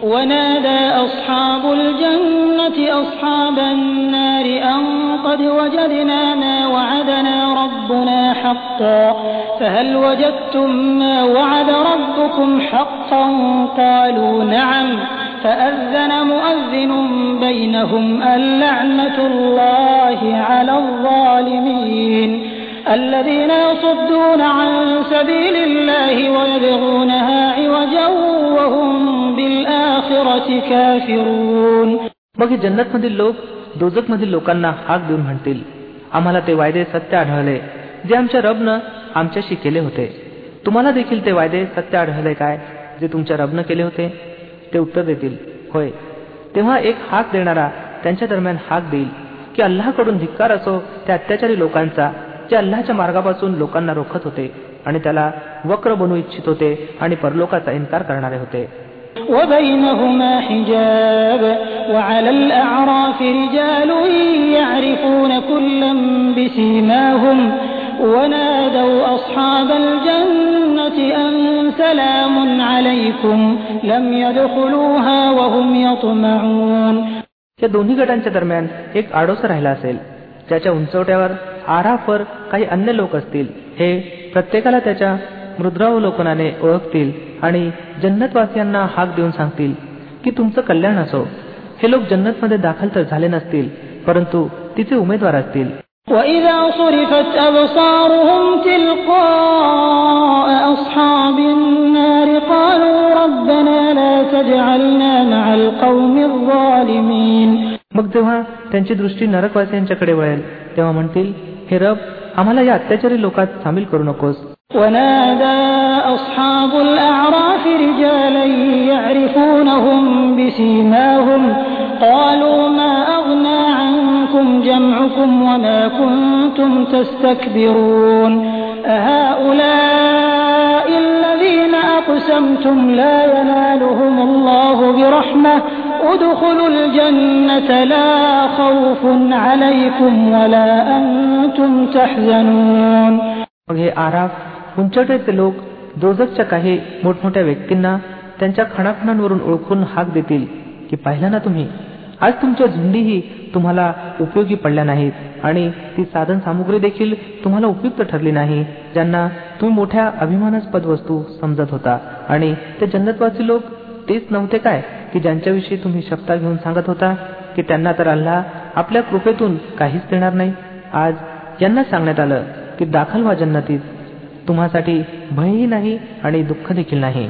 ونادى 0.02 0.80
أصحاب 1.06 1.62
الجنة 1.72 2.78
أصحاب 3.02 3.58
النار 3.58 4.46
أن 4.74 4.84
قد 5.26 5.40
وجدنا 5.40 6.34
ما 6.34 6.56
وعدنا 6.66 7.36
ربنا 7.64 8.32
حقا 8.32 9.12
فهل 9.60 9.96
وجدتم 9.96 10.70
ما 10.98 11.16
وعد 11.26 11.70
ربكم 11.70 12.60
حقا 12.62 13.24
قالوا 13.78 14.44
نعم 14.46 14.88
فأذن 15.44 16.12
مؤذن 16.26 16.92
بينهم 17.40 18.22
اللعنة 18.22 19.16
الله 19.26 20.20
على 20.50 20.74
الظالمين 20.78 22.30
الذين 22.88 23.50
يصدون 23.68 24.40
عن 24.40 24.70
سبيل 25.10 25.56
الله 25.56 26.16
ويبغونها 26.30 27.40
عوجا 27.52 28.06
وهم 28.56 28.92
بالآخرة 29.36 30.48
كافرون 30.70 31.90
मग 32.40 32.50
हे 32.50 32.56
जन्नतमधील 32.56 33.14
लोक 33.16 33.36
दोजकमधील 33.76 34.30
लोकांना 34.30 34.70
हाक 34.86 35.00
देऊन 35.08 35.20
म्हणतील 35.20 35.62
आम्हाला 36.12 36.40
ते 36.46 36.54
वायदे 36.54 36.84
सत्य 36.84 37.16
आढळले 37.16 37.58
जे 38.08 38.16
आमच्या 38.16 38.40
रबनं 38.40 38.78
आमच्याशी 39.14 39.54
केले 39.54 39.80
होते 39.80 40.06
तुम्हाला 40.66 40.90
देखील 40.90 41.24
ते 41.26 41.32
वायदे 41.32 41.64
सत्य 41.76 41.98
आढळले 41.98 42.32
काय 42.34 42.58
जे 43.00 43.06
तुमच्या 43.06 43.36
रबनं 43.36 43.62
केले 43.62 43.82
होते 43.82 44.06
ते 44.72 44.78
उत्तर 44.78 45.02
देतील 45.02 45.36
होय 45.72 45.90
तेव्हा 46.54 46.78
एक 46.78 46.96
हाक 47.10 47.32
देणारा 47.32 47.68
त्यांच्या 48.02 48.28
दरम्यान 48.28 48.56
हाक 48.70 48.90
देईल 48.90 49.08
की 49.56 49.62
अल्लाकडून 49.62 50.18
धिक्कार 50.18 50.52
असो 50.52 50.78
त्या 51.06 51.14
अत्याचारी 51.14 51.58
लोकांचा 51.58 52.10
जे 52.50 52.56
अल्लाच्या 52.56 52.94
मार्गापासून 52.94 53.54
लोकांना 53.54 53.94
रोखत 53.94 54.24
होते 54.24 54.50
आणि 54.86 54.98
त्याला 54.98 55.30
वक्र 55.64 55.94
बनवू 55.94 56.16
इच्छित 56.16 56.46
होते 56.46 56.74
आणि 57.00 57.14
परलोकाचा 57.14 57.72
इन्कार 57.72 58.02
करणारे 58.02 58.38
होते 58.38 58.68
وبينهما 59.28 60.40
حجاب 60.40 61.42
وعلى 61.94 62.30
الأعراف 62.30 63.22
رجال 63.22 63.90
يعرفون 64.52 65.32
كلا 65.40 65.92
بسيماهم 66.36 67.38
ونادوا 68.00 69.14
أصحاب 69.14 69.70
الجنة 69.72 70.98
أن 71.16 71.34
سلام 71.78 72.60
عليكم 72.62 73.58
لم 73.84 74.12
يدخلوها 74.12 75.30
وهم 75.30 75.74
يطمعون 75.76 76.96
या 77.60 77.68
दोन्ही 77.68 77.94
गटांच्या 77.94 78.32
दरम्यान 78.32 78.66
एक 78.94 79.12
आडोसा 79.12 79.48
राहिला 79.48 79.70
असेल 79.70 79.96
ज्याच्या 80.48 80.72
उंचवट्यावर 80.72 81.30
आराफवर 81.68 82.22
काही 82.52 82.64
अन्य 82.64 82.92
लोक 82.92 83.16
असतील 83.16 83.46
हे 83.78 83.98
प्रत्येकाला 84.32 84.78
त्याच्या 84.78 85.16
मृद्रावलोकनाने 85.58 86.50
ओळखतील 86.62 87.10
आणि 87.42 87.70
जन्नतवासियांना 88.02 88.86
हाक 88.96 89.14
देऊन 89.16 89.30
सांगतील 89.30 89.72
की 90.24 90.30
तुमचं 90.30 90.60
कल्याण 90.60 90.98
असो 90.98 91.22
हे 91.82 91.90
लोक 91.90 92.02
जन्नतमध्ये 92.10 92.56
दाखल 92.56 92.88
तर 92.94 93.02
झाले 93.02 93.28
नसतील 93.28 93.68
परंतु 94.06 94.46
तिचे 94.76 94.94
उमेदवार 94.94 95.34
असतील 95.34 95.70
وإذا 96.08 96.70
صرفت 96.70 97.30
أبصارهم 97.48 98.42
تلقاء 98.64 100.72
أصحاب 100.72 101.38
النار 101.38 102.38
قالوا 102.38 103.00
ربنا 103.24 103.78
لا 103.94 104.14
تجعلنا 104.34 105.12
مع 105.24 105.54
القوم 105.54 106.16
الظالمين 106.30 107.50
मग 107.94 108.06
जेव्हा 108.14 108.40
त्यांची 108.72 108.94
दृष्टी 108.94 109.26
नरकवासियांच्याकडे 109.26 110.12
वळेल 110.12 110.42
तेव्हा 110.76 110.92
म्हणतील 110.92 111.32
हे 111.70 111.78
रब 111.78 111.96
आम्हाला 112.36 112.62
या 112.62 112.74
अत्याचारी 112.74 113.20
लोकात 113.22 113.46
सामील 113.64 113.84
करू 113.84 114.02
नकोस 114.02 114.36
ونادى 114.74 115.58
أصحاب 116.14 116.72
الأعراف 116.86 117.66
رجالا 117.66 118.44
يعرفونهم 118.92 120.00
بسيماهم 120.36 121.42
قالوا 122.00 122.68
ما 122.68 122.92
أغنى 123.18 123.61
عنكم 124.32 124.46
جمعكم 124.62 125.30
وما 125.42 125.80
كنتم 126.00 126.70
تستكبرون 126.94 128.32
أهؤلاء 128.98 130.86
الذين 131.06 131.74
أقسمتم 131.98 132.76
لا 132.90 133.16
ينالهم 133.34 134.14
الله 134.28 134.78
برحمة 134.98 135.54
ادخلوا 136.12 136.68
الجنة 136.74 137.70
لا 137.84 138.10
خوف 138.58 139.02
عليكم 139.46 140.12
ولا 140.34 140.68
أنتم 140.96 141.70
تحزنون 141.96 143.14
मग 143.68 143.76
हे 143.76 143.88
आराफ 144.04 144.32
उंचटेचे 144.80 145.32
लोक 145.36 145.54
दोजकच्या 146.02 146.44
काही 146.44 146.74
मोठमोठ्या 147.04 147.42
व्यक्तींना 147.42 147.96
त्यांच्या 148.38 148.64
खणाखणांवरून 148.76 149.40
ओळखून 149.48 149.82
हाक 149.94 150.12
देतील 150.12 150.44
की 150.90 150.96
पाहिला 150.96 151.28
ना 151.28 151.38
तुम्ही 151.38 151.66
आज 152.23 152.33
तुमच्या 152.41 152.67
झुंडीही 152.67 153.19
तुम्हाला 153.53 153.91
उपयोगी 154.21 154.55
पडल्या 154.55 154.83
नाहीत. 154.83 155.11
आणि 155.43 155.69
ती 155.97 156.03
साधन 156.03 156.39
सामुग्री 156.39 156.77
देखील 156.79 157.13
तुम्हाला 157.43 157.67
उपयुक्त 157.67 158.01
ठरली 158.01 158.31
नाही 158.31 158.63
ज्यांना 158.93 159.27
तुम्ही 159.61 159.75
मोठ्या 159.75 160.09
अभिमानास्पद 160.21 160.85
वस्तू 160.85 161.21
समजत 161.41 161.71
होता. 161.71 161.97
आणि 162.29 162.53
ते 162.81 162.87
जन्नतवासी 162.87 163.47
लोक 163.47 163.61
तेच 164.09 164.27
नव्हते 164.31 164.57
काय 164.57 164.81
की 165.13 165.19
ज्यांच्याविषयी 165.19 165.77
तुम्ही 165.77 166.01
शपथा 166.01 166.35
घेऊन 166.35 166.57
सांगत 166.57 166.87
होता 166.87 167.13
की 167.55 167.61
त्यांना 167.61 167.91
तर 167.97 168.07
अल्लाह 168.07 168.41
आपल्या 168.75 169.01
कृपेतून 169.01 169.55
काहीच 169.79 170.01
देणार 170.09 170.33
नाही. 170.33 170.53
आज 170.93 171.13
यांना 171.61 171.83
सांगण्यात 171.83 172.19
आलं 172.19 172.43
की 172.79 172.85
दाखल 172.85 173.21
व्हा 173.21 173.33
जन्नतीत. 173.33 173.79
तुम्हासाठी 174.47 175.01
भयही 175.31 175.65
नाही 175.65 175.97
आणि 176.23 176.43
दुःख 176.43 176.71
देखील 176.71 176.99
नाही. 176.99 177.29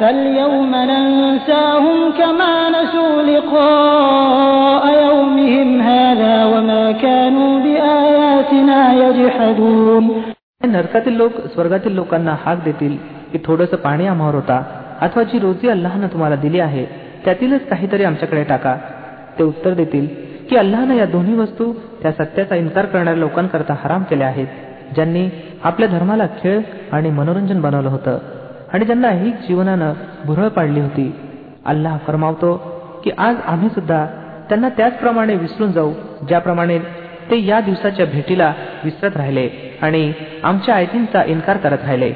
فاليوم 0.00 0.72
ننساهم 0.90 1.98
كما 2.20 2.52
نسوا 2.76 3.22
لقاء 3.22 4.84
يومهم 5.06 5.68
هذا 5.80 6.34
وما 6.44 6.84
كانوا 7.04 7.52
بآياتنا 7.64 8.78
يجحدون 9.02 10.06
नरकातील 10.66 11.16
लोक 11.16 11.32
स्वर्गातील 11.54 11.94
लोकांना 11.94 12.34
हाक 12.44 12.58
देतील 12.64 12.96
की 13.32 13.38
थोडंसं 13.44 13.76
पाणी 13.76 14.06
आम्हावर 14.06 14.34
होता 14.34 14.62
अथवा 15.00 15.22
जी 15.22 15.38
रोजी 15.38 15.68
अल्लाहनं 15.68 16.06
तुम्हाला 16.06 16.36
दिली 16.36 16.60
आहे 16.60 16.84
त्यातीलच 17.24 17.66
काहीतरी 17.68 18.04
आमच्याकडे 18.04 18.42
टाका 18.44 18.76
ते 19.38 19.42
उत्तर 19.44 19.74
देतील 19.74 20.06
की 20.50 20.56
अल्लाहनं 20.56 20.94
या 20.94 21.06
दोन्ही 21.06 21.34
वस्तू 21.34 21.72
त्या 22.02 22.12
सत्याचा 22.12 22.56
इन्कार 22.56 22.86
करणाऱ्या 22.86 23.14
लोकांकरता 23.16 23.74
हराम 23.82 24.02
केल्या 24.10 24.26
आहेत 24.26 24.46
ज्यांनी 24.94 25.28
आपल्या 25.64 25.88
धर्माला 25.88 26.26
खेळ 26.42 26.60
आणि 26.92 27.10
मनोरंजन 27.10 27.60
बनवलं 27.60 27.88
होतं 27.88 28.18
आणि 28.72 28.84
ज्यांना 28.84 29.10
ही 29.10 29.30
जीवनानं 29.48 29.92
भुरळ 30.24 30.48
पाडली 30.48 30.80
होती 30.80 31.10
अल्लाह 31.66 31.96
फरमावतो 32.06 32.56
की 33.04 33.10
आज 33.18 33.36
आम्ही 33.46 33.68
सुद्धा 33.68 34.04
त्यांना 34.48 34.68
त्याचप्रमाणे 34.68 35.34
विसरून 35.34 35.72
जाऊ 35.72 35.92
ज्याप्रमाणे 36.28 36.78
ते 37.30 37.44
या 37.46 37.60
दिवसाच्या 37.60 38.06
भेटीला 38.06 38.52
विसरत 38.84 39.16
राहिले 39.16 39.48
आणि 39.82 40.12
आमच्या 40.42 40.74
आयतींचा 40.74 41.22
इन्कार 41.26 41.56
करत 41.56 41.84
राहिले 41.84 42.12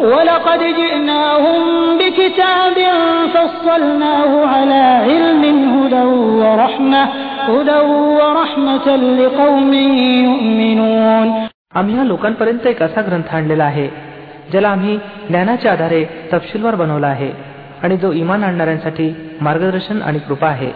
ولقد 0.00 0.62
جئناهم 0.76 1.62
بكتاب 1.98 2.76
فصلناه 3.34 4.32
على 4.46 4.82
علم 5.06 5.42
هدى 5.74 6.04
ورحمة 6.42 7.02
هدى 7.48 7.78
ورحمة 8.18 8.86
لقوم 9.18 9.72
يؤمنون 10.24 11.26
आम्ही 11.74 11.94
ह्या 11.94 12.04
लोकांपर्यंत 12.04 12.66
एक 12.66 12.82
असा 12.82 13.00
ग्रंथ 13.00 13.34
आणलेला 13.34 13.64
आहे 13.64 13.88
ज्याला 14.53 14.69
आम्ही 14.69 14.97
ज्ञानाच्या 15.27 15.71
आधारे 15.71 16.03
तपशीलवार 16.33 16.75
बनवला 16.75 17.07
आहे 17.07 17.31
आणि 17.83 17.97
जो 17.97 18.11
इमान 18.11 18.43
आणणाऱ्यांसाठी 18.43 19.13
मार्गदर्शन 19.41 20.01
आणि 20.01 20.19
कृपा 20.19 20.47
आहे. 20.47 20.71